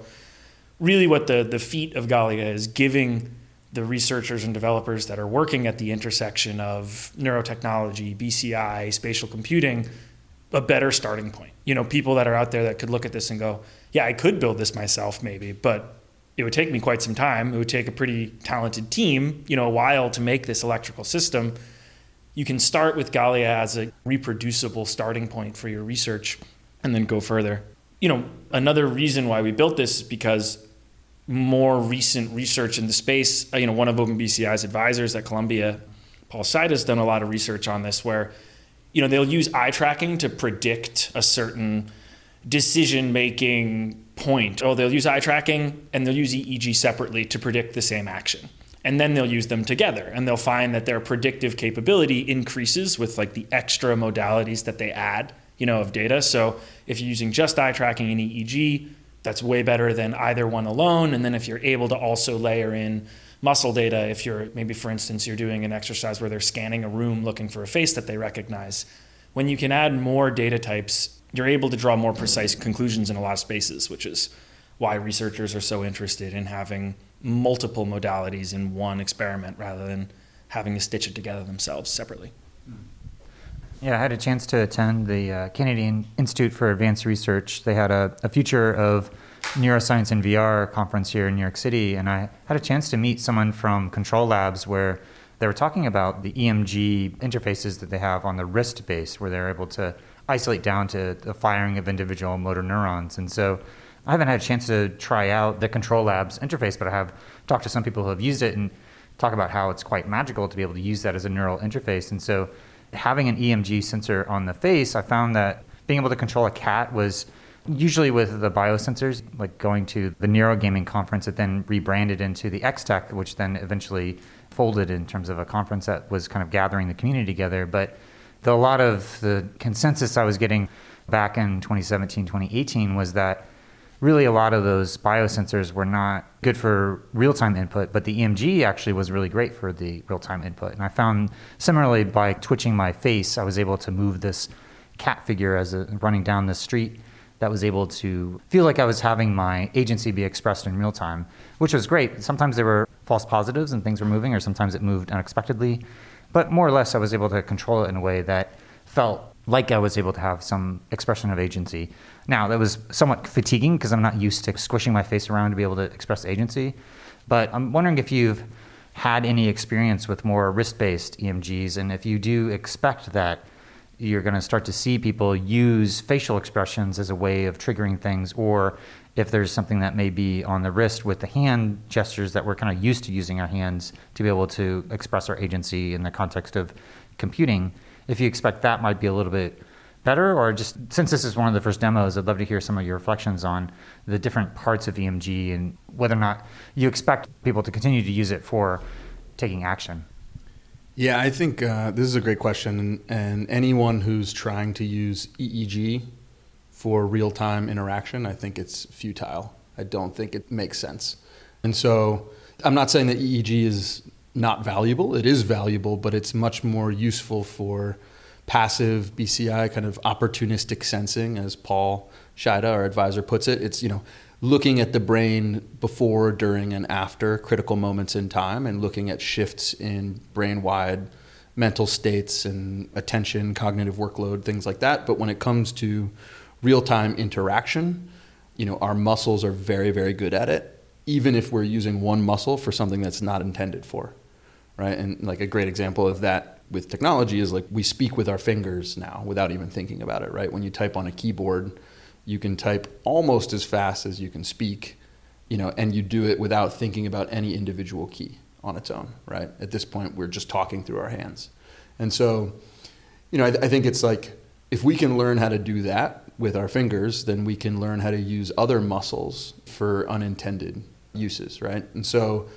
really, 0.80 1.06
what 1.06 1.28
the, 1.28 1.44
the 1.44 1.60
feat 1.60 1.96
of 1.96 2.08
Galea 2.08 2.54
is 2.54 2.68
giving 2.68 3.36
the 3.74 3.86
researchers 3.86 4.44
and 4.44 4.54
developers 4.54 5.08
that 5.08 5.20
are 5.20 5.28
working 5.28 5.68
at 5.68 5.78
the 5.78 5.92
intersection 5.92 6.60
of 6.60 7.12
neurotechnology, 7.18 8.18
BCI, 8.18 8.92
spatial 8.94 9.28
computing, 9.28 9.88
a 10.52 10.60
better 10.60 10.92
starting 10.92 11.32
point. 11.32 11.52
You 11.64 11.76
know, 11.76 11.84
people 11.84 12.16
that 12.16 12.28
are 12.28 12.36
out 12.36 12.52
there 12.52 12.64
that 12.64 12.80
could 12.80 12.90
look 12.90 13.06
at 13.06 13.14
this 13.14 13.30
and 13.30 13.40
go, 13.40 13.62
yeah, 13.94 14.06
I 14.06 14.14
could 14.14 14.40
build 14.40 14.58
this 14.58 14.76
myself 14.76 15.24
maybe, 15.24 15.52
but 15.52 15.96
it 16.36 16.44
would 16.44 16.54
take 16.54 16.72
me 16.72 16.80
quite 16.80 17.02
some 17.02 17.16
time. 17.16 17.54
It 17.54 17.58
would 17.58 17.70
take 17.70 17.88
a 17.88 17.92
pretty 17.92 18.28
talented 18.44 18.92
team, 18.92 19.46
you 19.48 19.56
know, 19.56 19.66
a 19.66 19.70
while 19.70 20.10
to 20.10 20.22
make 20.22 20.48
this 20.48 20.64
electrical 20.64 21.04
system 21.04 21.54
you 22.34 22.46
can 22.46 22.60
start 22.60 22.96
with 22.96 23.12
Galea 23.12 23.46
as 23.46 23.78
a 23.78 23.92
reproducible 24.06 24.86
starting 24.86 25.28
point 25.28 25.58
for 25.58 25.68
your 25.68 25.84
research 25.84 26.40
and 26.84 26.96
then 26.96 27.06
go 27.06 27.20
further. 27.20 27.64
You 28.00 28.10
know, 28.10 28.24
another 28.52 28.88
reason 28.88 29.28
why 29.28 29.42
we 29.42 29.52
built 29.52 29.78
this 29.78 29.98
is 29.98 30.04
because 30.04 30.66
more 31.28 31.80
recent 31.80 32.32
research 32.32 32.78
in 32.78 32.88
the 32.88 32.94
space, 32.94 33.52
uh, 33.54 33.58
you 33.58 33.68
know, 33.68 33.74
one 33.74 33.88
of 33.88 33.98
OpenBCI's 33.98 34.64
advisors 34.64 35.16
at 35.16 35.26
Columbia, 35.26 35.80
Paul 36.30 36.44
Sajda, 36.44 36.72
has 36.72 36.84
done 36.84 36.98
a 36.98 37.06
lot 37.06 37.22
of 37.22 37.30
research 37.30 37.68
on 37.68 37.84
this 37.84 38.04
where, 38.04 38.32
you 38.94 39.02
know, 39.02 39.08
they'll 39.08 39.28
use 39.28 39.54
eye 39.54 39.72
tracking 39.72 40.18
to 40.20 40.30
predict 40.30 41.12
a 41.14 41.22
certain 41.22 41.92
decision 42.48 43.14
making 43.14 44.04
point. 44.16 44.64
Oh, 44.64 44.74
they'll 44.74 44.92
use 44.92 45.06
eye 45.06 45.20
tracking 45.20 45.88
and 45.94 46.08
they'll 46.08 46.16
use 46.16 46.34
EEG 46.34 46.76
separately 46.76 47.26
to 47.26 47.38
predict 47.38 47.76
the 47.76 47.82
same 47.82 48.08
action 48.08 48.50
and 48.84 49.00
then 49.00 49.14
they'll 49.14 49.26
use 49.26 49.48
them 49.48 49.64
together 49.64 50.04
and 50.14 50.28
they'll 50.28 50.38
find 50.38 50.74
that 50.74 50.86
their 50.86 51.00
predictive 51.00 51.58
capability 51.58 52.20
increases 52.20 52.98
with 52.98 53.18
like 53.18 53.34
the 53.34 53.46
extra 53.52 53.96
modalities 53.96 54.66
that 54.66 54.78
they 54.78 54.92
add 54.92 55.34
you 55.58 55.66
know 55.66 55.80
of 55.80 55.92
data. 55.92 56.22
So 56.22 56.60
if 56.88 57.00
you're 57.00 57.10
using 57.10 57.32
just 57.32 57.60
eye 57.60 57.72
tracking 57.72 58.12
and 58.12 58.20
eeg 58.20 58.90
that's 59.24 59.44
way 59.44 59.62
better 59.62 59.94
than 59.94 60.16
either 60.16 60.48
one 60.48 60.66
alone. 60.66 61.14
And 61.14 61.24
then 61.24 61.36
if 61.36 61.48
you're 61.48 61.60
able 61.60 61.88
to 61.90 61.96
also 61.96 62.38
layer 62.38 62.74
in 62.74 63.08
muscle 63.42 63.74
data 63.74 64.08
if 64.08 64.26
you're 64.26 64.50
maybe 64.54 64.74
for 64.74 64.92
instance 64.92 65.26
you're 65.26 65.36
doing 65.36 65.66
an 65.66 65.72
exercise 65.72 66.22
where 66.22 66.30
they're 66.30 66.40
scanning 66.40 66.84
a 66.84 66.90
room 66.90 67.24
looking 67.24 67.50
for 67.50 67.64
a 67.64 67.68
face 67.68 67.94
that 67.94 68.06
they 68.08 68.18
recognize 68.18 68.86
when 69.34 69.48
you 69.48 69.58
can 69.58 69.72
add 69.72 70.00
more 70.00 70.30
data 70.30 70.60
types 70.60 71.20
you're 71.34 71.48
able 71.48 71.70
to 71.70 71.78
draw 71.78 71.96
more 71.96 72.14
precise 72.14 72.54
conclusions 72.54 73.10
in 73.10 73.16
a 73.16 73.22
lot 73.22 73.34
of 73.34 73.40
spaces 73.40 73.90
which 73.90 74.06
is 74.06 74.30
why 74.78 74.94
researchers 74.94 75.56
are 75.56 75.62
so 75.62 75.84
interested 75.84 76.34
in 76.34 76.46
having 76.46 76.94
multiple 77.24 77.86
modalities 77.86 78.54
in 78.54 78.74
one 78.74 79.00
experiment 79.00 79.58
rather 79.58 79.86
than 79.86 80.12
having 80.50 80.74
to 80.74 80.80
stitch 80.80 81.08
it 81.08 81.16
together 81.16 81.44
themselves 81.44 81.90
separately. 81.90 82.32
Yeah, 83.82 83.96
I 83.96 83.98
had 83.98 84.12
a 84.12 84.18
chance 84.18 84.46
to 84.48 84.58
attend 84.62 85.08
the 85.08 85.32
uh, 85.32 85.50
Canadian 85.50 86.06
Institute 86.18 86.54
for 86.54 86.70
Advanced 86.70 87.04
Research. 87.04 87.64
They 87.64 87.74
had 87.74 87.90
a, 87.90 88.16
a 88.22 88.30
future 88.30 88.72
of 88.72 89.10
neuroscience 89.54 90.12
and 90.12 90.24
VR 90.24 90.72
conference 90.72 91.10
here 91.12 91.28
in 91.28 91.36
New 91.36 91.42
York 91.42 91.58
City, 91.58 91.96
and 91.96 92.08
I 92.08 92.30
had 92.46 92.58
a 92.58 92.60
chance 92.60 92.92
to 92.92 92.98
meet 92.98 93.20
someone 93.20 93.52
from 93.52 93.90
Control 93.90 94.28
Labs 94.28 94.68
where 94.68 95.02
they 95.40 95.48
were 95.48 95.54
talking 95.54 95.88
about 95.88 96.22
the 96.22 96.32
EMG 96.34 97.18
interfaces 97.18 97.80
that 97.80 97.90
they 97.90 97.98
have 97.98 98.24
on 98.24 98.38
the 98.38 98.46
wrist 98.46 98.86
base, 98.86 99.20
where 99.20 99.32
they're 99.32 99.50
able 99.50 99.66
to 99.68 99.96
isolate 100.30 100.62
down 100.62 100.88
to 100.90 101.16
the 101.16 101.34
firing 101.34 101.80
of 101.80 101.88
individual 101.88 102.38
motor 102.38 102.62
neurons. 102.62 103.18
And 103.18 103.32
so 103.32 103.60
I 104.06 104.12
haven't 104.12 104.28
had 104.28 104.42
a 104.42 104.44
chance 104.44 104.68
to 104.68 104.90
try 104.90 105.30
out 105.30 105.60
the 105.60 105.70
Control 105.70 106.04
Labs 106.04 106.40
interface, 106.40 106.78
but 106.78 106.88
I 106.88 106.92
have 106.92 107.14
talked 107.48 107.64
to 107.64 107.70
some 107.70 107.84
people 107.84 108.04
who 108.04 108.10
have 108.10 108.22
used 108.22 108.42
it 108.42 108.58
and 108.58 108.72
talk 109.18 109.34
about 109.34 109.52
how 109.52 109.70
it's 109.70 109.84
quite 109.84 110.08
magical 110.08 110.48
to 110.48 110.56
be 110.56 110.64
able 110.64 110.74
to 110.74 110.82
use 110.82 111.04
that 111.04 111.16
as 111.16 111.26
a 111.26 111.30
neural 111.30 111.60
interface. 111.60 112.12
And 112.12 112.22
so, 112.22 112.50
having 112.94 113.30
an 113.30 113.38
EMG 113.38 113.84
sensor 113.84 114.28
on 114.28 114.46
the 114.46 114.54
face, 114.54 114.96
I 114.96 115.02
found 115.02 115.36
that 115.36 115.64
being 115.88 116.00
able 116.00 116.10
to 116.10 116.16
control 116.16 116.46
a 116.46 116.52
cat 116.52 116.92
was 116.92 117.26
usually 117.68 118.12
with 118.12 118.42
the 118.42 118.50
biosensors, 118.50 119.22
like 119.38 119.58
going 119.58 119.86
to 119.86 120.16
the 120.20 120.28
Neurogaming 120.28 120.86
conference 120.86 121.26
that 121.26 121.36
then 121.36 121.64
rebranded 121.68 122.20
into 122.20 122.50
the 122.50 122.64
X-Tech, 122.64 123.14
which 123.14 123.36
then 123.36 123.56
eventually 123.56 124.18
folded 124.50 124.90
in 124.90 125.06
terms 125.06 125.30
of 125.30 125.38
a 125.38 125.46
conference 125.46 125.86
that 125.86 126.10
was 126.10 126.28
kind 126.28 126.44
of 126.44 126.50
gathering 126.50 126.88
the 126.88 126.94
community 126.94 127.26
together. 127.26 127.66
But 127.66 127.98
the, 128.42 128.52
a 128.52 128.56
lot 128.56 128.82
of 128.82 129.20
the 129.22 129.48
consensus 129.60 130.18
I 130.18 130.24
was 130.24 130.38
getting 130.38 130.70
back 131.10 131.38
in 131.38 131.62
2017, 131.62 132.26
2018 132.26 132.96
was 132.96 133.14
that 133.14 133.46
really 134.02 134.26
a 134.26 134.32
lot 134.32 134.52
of 134.52 134.64
those 134.64 134.98
biosensors 134.98 135.72
were 135.72 135.86
not 135.86 136.26
good 136.42 136.58
for 136.58 137.04
real 137.14 137.34
time 137.34 137.56
input, 137.56 137.94
but 137.94 138.04
the 138.04 138.20
EMG 138.20 138.64
actually 138.64 138.94
was 138.94 139.12
really 139.12 139.30
great 139.30 139.54
for 139.54 139.72
the 139.72 140.04
real 140.08 140.20
time 140.20 140.44
input. 140.44 140.74
And 140.74 140.82
I 140.82 140.90
found 140.90 141.30
similarly 141.60 142.04
by 142.04 142.34
twitching 142.34 142.76
my 142.76 142.92
face, 142.92 143.38
I 143.38 143.44
was 143.44 143.58
able 143.60 143.78
to 143.78 143.92
move 143.92 144.20
this 144.20 144.50
cat 144.98 145.26
figure 145.26 145.56
as 145.56 145.74
a, 145.74 145.86
running 146.02 146.24
down 146.24 146.48
the 146.48 146.56
street 146.56 147.00
that 147.40 147.50
was 147.50 147.64
able 147.64 147.88
to 147.88 148.42
feel 148.50 148.66
like 148.66 148.80
I 148.80 148.86
was 148.86 149.02
having 149.02 149.34
my 149.34 149.72
agency 149.74 150.12
be 150.12 150.24
expressed 150.24 150.68
in 150.68 150.78
real 150.78 150.92
time, 150.92 151.26
which 151.60 151.74
was 151.74 151.88
great. 151.88 152.22
Sometimes 152.22 152.56
there 152.56 152.66
were 152.66 152.88
false 153.06 153.26
positives 153.26 153.72
and 153.72 153.84
things 153.84 154.00
were 154.00 154.08
moving, 154.08 154.34
or 154.34 154.40
sometimes 154.40 154.76
it 154.76 154.82
moved 154.82 155.12
unexpectedly. 155.12 155.84
But 156.34 156.52
more 156.52 156.68
or 156.68 156.72
less, 156.72 156.94
I 156.94 157.00
was 157.00 157.14
able 157.14 157.30
to 157.30 157.42
control 157.42 157.84
it 157.84 157.90
in 157.90 157.96
a 157.96 158.02
way 158.02 158.22
that 158.22 158.60
felt 158.86 159.36
like 159.52 159.72
I 159.72 159.78
was 159.78 159.98
able 159.98 160.14
to 160.14 160.20
have 160.20 160.42
some 160.42 160.82
expression 160.92 161.30
of 161.30 161.38
agency. 161.38 161.90
Now, 162.28 162.48
that 162.48 162.58
was 162.58 162.80
somewhat 162.90 163.28
fatiguing 163.28 163.78
because 163.78 163.92
I'm 163.92 164.02
not 164.02 164.20
used 164.20 164.46
to 164.46 164.58
squishing 164.58 164.94
my 164.94 165.04
face 165.04 165.30
around 165.30 165.52
to 165.52 165.56
be 165.58 165.64
able 165.64 165.76
to 165.76 165.84
express 165.84 166.26
agency. 166.26 166.74
But 167.28 167.54
I'm 167.54 167.74
wondering 167.74 167.98
if 167.98 168.12
you've 168.12 168.44
had 168.94 169.26
any 169.26 169.48
experience 169.48 170.08
with 170.08 170.24
more 170.24 170.52
wrist 170.52 170.78
based 170.78 171.20
EMGs, 171.20 171.78
and 171.78 171.92
if 171.92 172.06
you 172.06 172.18
do 172.18 172.50
expect 172.50 173.12
that 173.14 173.40
you're 173.98 174.22
going 174.22 174.34
to 174.34 174.42
start 174.42 174.66
to 174.66 174.74
see 174.74 174.98
people 174.98 175.36
use 175.36 176.02
facial 176.02 176.38
expressions 176.38 176.98
as 176.98 177.10
a 177.10 177.16
way 177.16 177.46
of 177.46 177.58
triggering 177.58 178.00
things, 178.00 178.34
or 178.34 178.78
if 179.16 179.30
there's 179.30 179.52
something 179.52 179.80
that 179.82 179.96
may 179.96 180.10
be 180.10 180.44
on 180.44 180.64
the 180.64 180.72
wrist 180.72 181.06
with 181.06 181.20
the 181.20 181.28
hand 181.28 181.82
gestures 181.90 182.34
that 182.34 182.46
we're 182.46 182.56
kind 182.56 182.76
of 182.76 182.84
used 182.84 183.04
to 183.04 183.12
using 183.12 183.40
our 183.40 183.48
hands 183.48 183.94
to 184.16 184.24
be 184.24 184.30
able 184.30 184.48
to 184.48 184.86
express 184.90 185.30
our 185.30 185.38
agency 185.38 185.94
in 185.94 186.04
the 186.04 186.10
context 186.10 186.56
of 186.56 186.74
computing 187.18 187.72
if 188.12 188.20
you 188.20 188.28
expect 188.28 188.62
that 188.62 188.82
might 188.82 189.00
be 189.00 189.08
a 189.08 189.14
little 189.14 189.32
bit 189.32 189.62
better? 190.04 190.38
Or 190.38 190.52
just 190.52 190.76
since 190.92 191.10
this 191.10 191.24
is 191.24 191.36
one 191.36 191.48
of 191.48 191.54
the 191.54 191.62
first 191.62 191.80
demos, 191.80 192.18
I'd 192.18 192.26
love 192.26 192.38
to 192.40 192.46
hear 192.46 192.60
some 192.60 192.78
of 192.78 192.86
your 192.86 192.96
reflections 192.96 193.46
on 193.46 193.72
the 194.06 194.20
different 194.20 194.54
parts 194.54 194.88
of 194.88 194.96
EMG 194.96 195.56
and 195.56 195.78
whether 195.96 196.16
or 196.16 196.20
not 196.20 196.46
you 196.76 196.88
expect 196.88 197.30
people 197.44 197.64
to 197.64 197.72
continue 197.72 198.02
to 198.02 198.12
use 198.12 198.32
it 198.32 198.44
for 198.44 198.82
taking 199.38 199.64
action. 199.64 200.06
Yeah, 200.96 201.20
I 201.20 201.30
think 201.30 201.64
uh, 201.64 201.92
this 201.92 202.06
is 202.06 202.16
a 202.16 202.22
great 202.22 202.40
question. 202.40 202.80
And, 202.80 203.04
and 203.08 203.50
anyone 203.50 204.02
who's 204.02 204.34
trying 204.34 204.74
to 204.76 204.84
use 204.84 205.28
EEG 205.40 206.04
for 206.70 207.08
real 207.08 207.32
time 207.32 207.70
interaction, 207.70 208.26
I 208.26 208.34
think 208.34 208.60
it's 208.60 208.86
futile. 208.86 209.56
I 209.78 209.84
don't 209.84 210.14
think 210.14 210.36
it 210.36 210.52
makes 210.52 210.78
sense. 210.78 211.16
And 211.64 211.74
so 211.74 212.30
I'm 212.66 212.74
not 212.74 212.92
saying 212.92 213.08
that 213.08 213.20
EEG 213.20 213.64
is 213.64 214.04
not 214.34 214.64
valuable. 214.64 215.16
It 215.16 215.26
is 215.26 215.42
valuable, 215.42 215.98
but 215.98 216.14
it's 216.14 216.34
much 216.34 216.64
more 216.64 216.92
useful 216.92 217.44
for 217.44 217.98
passive 218.46 219.16
BCI, 219.16 219.72
kind 219.72 219.86
of 219.86 220.00
opportunistic 220.04 220.84
sensing, 220.84 221.38
as 221.38 221.56
Paul 221.56 222.10
Sajda, 222.36 222.66
our 222.66 222.86
advisor, 222.86 223.22
puts 223.22 223.48
it. 223.48 223.62
It's, 223.62 223.84
you 223.84 223.90
know, 223.90 224.04
looking 224.42 224.80
at 224.80 224.94
the 224.94 225.00
brain 225.00 225.68
before, 225.80 226.32
during, 226.32 226.74
and 226.74 226.90
after 226.90 227.38
critical 227.38 227.76
moments 227.76 228.16
in 228.16 228.30
time 228.30 228.66
and 228.66 228.82
looking 228.82 229.10
at 229.10 229.22
shifts 229.22 229.74
in 229.74 230.20
brain 230.34 230.62
wide 230.62 231.08
mental 231.56 231.86
states 231.86 232.46
and 232.46 232.90
attention, 232.96 233.54
cognitive 233.54 233.96
workload, 233.96 234.44
things 234.44 234.66
like 234.66 234.80
that. 234.80 235.06
But 235.06 235.20
when 235.20 235.30
it 235.30 235.40
comes 235.40 235.72
to 235.74 236.10
real 236.64 236.82
time 236.82 237.16
interaction, 237.16 238.10
you 238.58 238.66
know, 238.66 238.78
our 238.78 238.96
muscles 238.96 239.44
are 239.44 239.52
very, 239.52 239.92
very 239.92 240.14
good 240.14 240.34
at 240.34 240.50
it, 240.50 240.84
even 241.06 241.36
if 241.36 241.52
we're 241.52 241.64
using 241.64 242.02
one 242.02 242.22
muscle 242.22 242.58
for 242.58 242.72
something 242.72 243.02
that's 243.02 243.22
not 243.22 243.42
intended 243.42 243.86
for. 243.86 244.14
Right. 244.82 244.98
And 244.98 245.22
like 245.22 245.42
a 245.42 245.46
great 245.46 245.68
example 245.68 246.08
of 246.08 246.22
that 246.22 246.58
with 246.72 246.90
technology 246.90 247.40
is 247.40 247.54
like 247.54 247.68
we 247.70 247.84
speak 247.84 248.18
with 248.18 248.28
our 248.28 248.40
fingers 248.40 248.98
now 248.98 249.22
without 249.24 249.52
even 249.52 249.70
thinking 249.70 250.02
about 250.02 250.24
it, 250.24 250.32
right? 250.32 250.52
When 250.52 250.64
you 250.64 250.72
type 250.72 250.98
on 250.98 251.06
a 251.06 251.12
keyboard, 251.12 251.80
you 252.26 252.40
can 252.40 252.58
type 252.58 253.00
almost 253.04 253.54
as 253.54 253.64
fast 253.64 254.08
as 254.08 254.20
you 254.20 254.28
can 254.30 254.44
speak, 254.44 254.98
you 255.50 255.58
know, 255.58 255.72
and 255.78 255.94
you 255.94 256.02
do 256.02 256.26
it 256.26 256.40
without 256.40 256.74
thinking 256.74 257.06
about 257.06 257.28
any 257.30 257.54
individual 257.54 258.08
key 258.08 258.40
on 258.64 258.76
its 258.76 258.90
own, 258.90 259.14
right? 259.28 259.52
At 259.60 259.70
this 259.70 259.86
point, 259.86 260.16
we're 260.16 260.26
just 260.26 260.50
talking 260.50 260.84
through 260.84 260.98
our 260.98 261.10
hands. 261.10 261.52
And 262.00 262.12
so, 262.12 262.54
you 263.30 263.38
know, 263.38 263.46
I, 263.46 263.50
I 263.50 263.68
think 263.68 263.86
it's 263.86 264.02
like 264.02 264.36
if 264.72 264.84
we 264.84 264.96
can 264.96 265.16
learn 265.16 265.38
how 265.38 265.50
to 265.50 265.60
do 265.60 265.84
that 265.84 266.24
with 266.40 266.56
our 266.56 266.68
fingers, 266.68 267.26
then 267.26 267.46
we 267.46 267.56
can 267.56 267.80
learn 267.80 268.00
how 268.00 268.10
to 268.10 268.20
use 268.20 268.52
other 268.58 268.82
muscles 268.82 269.54
for 269.68 270.10
unintended 270.10 270.82
uses, 271.14 271.62
right? 271.62 271.86
And 271.94 272.04
so, 272.04 272.50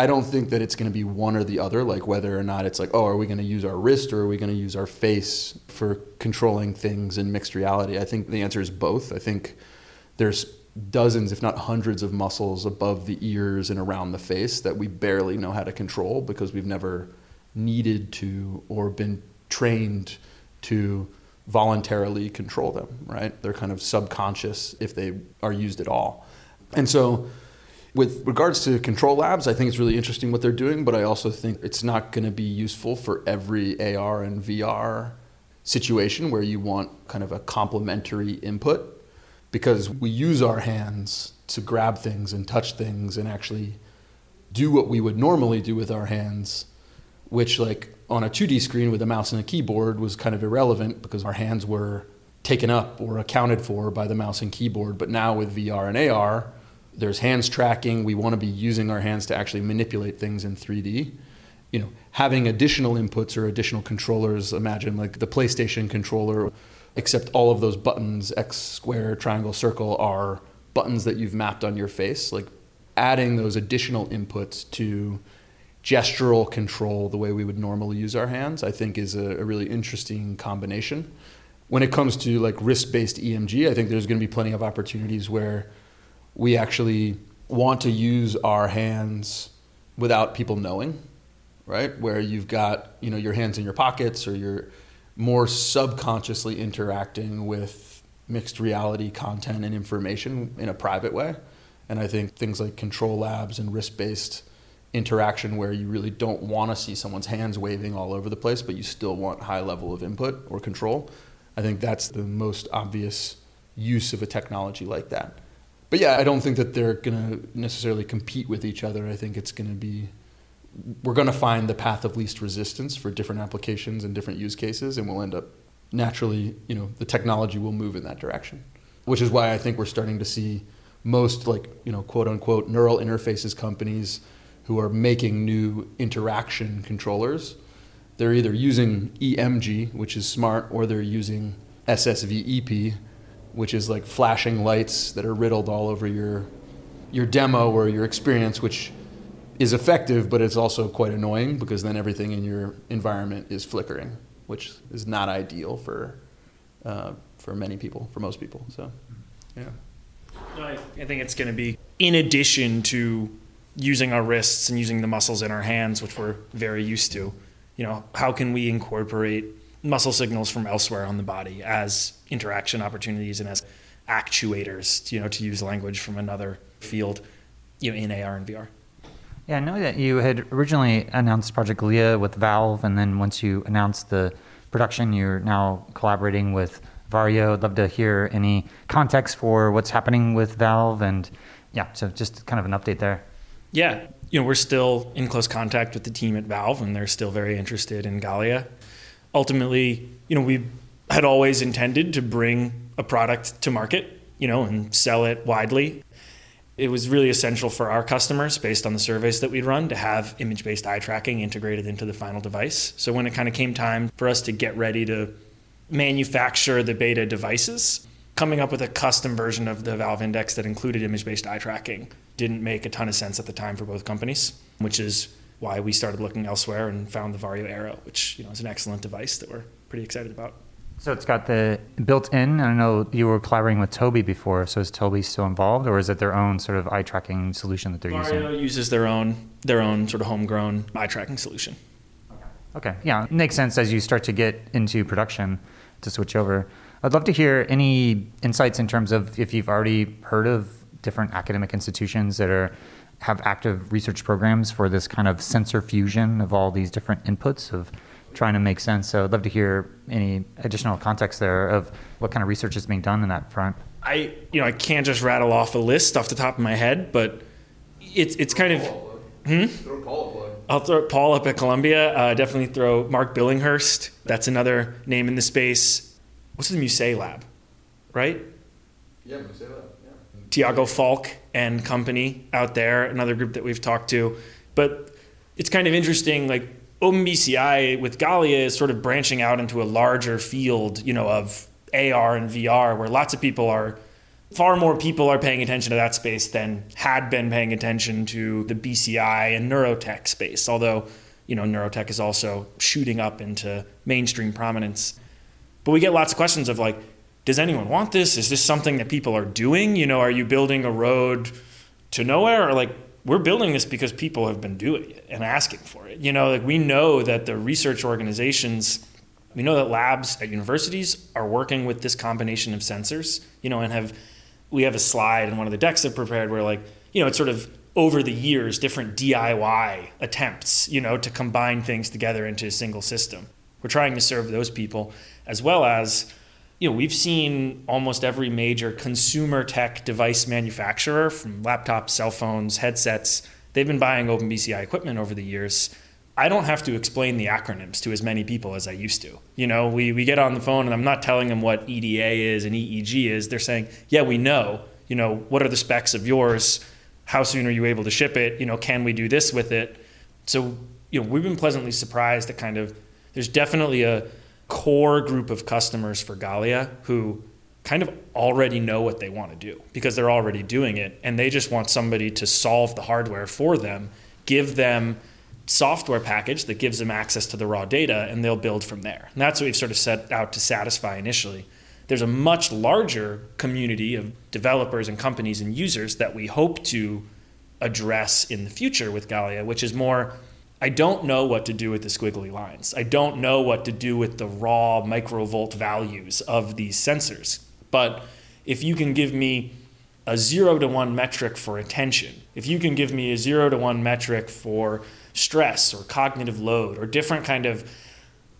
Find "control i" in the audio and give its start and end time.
110.58-111.60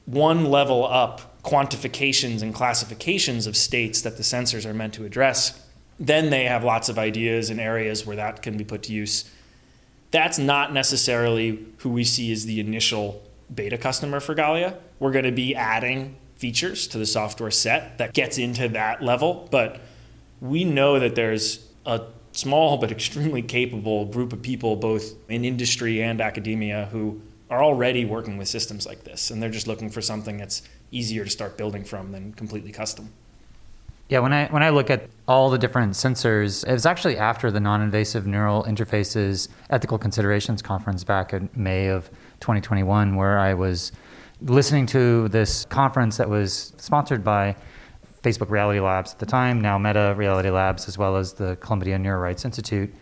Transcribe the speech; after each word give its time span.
one 0.04 0.44
level 0.44 0.86
up 0.86 1.42
quantifications 1.42 2.42
and 2.42 2.54
classifications 2.54 3.46
of 3.46 3.56
states 3.56 4.02
that 4.02 4.16
the 4.18 4.22
sensors 4.22 4.66
are 4.66 4.74
meant 4.74 4.92
to 4.94 5.04
address, 5.04 5.66
then 5.98 6.30
they 6.30 6.44
have 6.44 6.64
lots 6.64 6.88
of 6.88 6.98
ideas 6.98 7.48
and 7.50 7.60
areas 7.60 8.04
where 8.04 8.16
that 8.16 8.42
can 8.42 8.56
be 8.56 8.64
put 8.64 8.82
to 8.82 8.92
use 8.92 9.30
that's 10.10 10.38
not 10.38 10.72
necessarily 10.72 11.66
who 11.78 11.90
we 11.90 12.04
see 12.04 12.32
as 12.32 12.46
the 12.46 12.60
initial 12.60 13.22
beta 13.54 13.78
customer 13.78 14.20
for 14.20 14.34
Galea. 14.34 14.76
We're 14.98 15.12
going 15.12 15.24
to 15.24 15.32
be 15.32 15.54
adding 15.54 16.16
features 16.36 16.86
to 16.88 16.98
the 16.98 17.06
software 17.06 17.50
set 17.50 17.98
that 17.98 18.14
gets 18.14 18.38
into 18.38 18.68
that 18.70 19.02
level, 19.02 19.48
but 19.50 19.80
we 20.40 20.64
know 20.64 20.98
that 20.98 21.14
there's 21.14 21.66
a 21.86 22.02
small 22.32 22.76
but 22.80 22.90
extremely 22.90 23.42
capable 23.42 24.06
group 24.06 24.32
of 24.32 24.42
people, 24.42 24.76
both 24.76 25.14
in 25.28 25.44
industry 25.44 26.02
and 26.02 26.20
academia, 26.20 26.88
who 26.92 27.20
are 27.50 27.62
already 27.62 28.04
working 28.04 28.38
with 28.38 28.48
systems 28.48 28.86
like 28.86 29.04
this, 29.04 29.30
and 29.30 29.42
they're 29.42 29.50
just 29.50 29.66
looking 29.66 29.90
for 29.90 30.00
something 30.00 30.38
that's 30.38 30.62
easier 30.92 31.24
to 31.24 31.30
start 31.30 31.58
building 31.58 31.84
from 31.84 32.12
than 32.12 32.32
completely 32.32 32.70
custom. 32.70 33.12
Yeah, 34.10 34.18
when 34.18 34.32
I 34.32 34.48
when 34.48 34.64
I 34.64 34.70
look 34.70 34.90
at 34.90 35.08
all 35.28 35.50
the 35.50 35.58
different 35.58 35.92
sensors, 35.92 36.66
it 36.66 36.72
was 36.72 36.84
actually 36.84 37.16
after 37.16 37.52
the 37.52 37.60
non-invasive 37.60 38.26
neural 38.26 38.64
interfaces 38.64 39.48
ethical 39.70 39.98
considerations 39.98 40.62
conference 40.62 41.04
back 41.04 41.32
in 41.32 41.48
May 41.54 41.86
of 41.86 42.08
2021, 42.40 43.14
where 43.14 43.38
I 43.38 43.54
was 43.54 43.92
listening 44.42 44.86
to 44.86 45.28
this 45.28 45.64
conference 45.66 46.16
that 46.16 46.28
was 46.28 46.72
sponsored 46.76 47.22
by 47.22 47.54
Facebook 48.24 48.50
Reality 48.50 48.80
Labs 48.80 49.12
at 49.12 49.20
the 49.20 49.26
time, 49.26 49.60
now 49.60 49.78
Meta 49.78 50.12
Reality 50.16 50.50
Labs, 50.50 50.88
as 50.88 50.98
well 50.98 51.16
as 51.16 51.34
the 51.34 51.54
Columbia 51.60 51.96
Neurorights 51.96 52.44
Institute, 52.44 52.92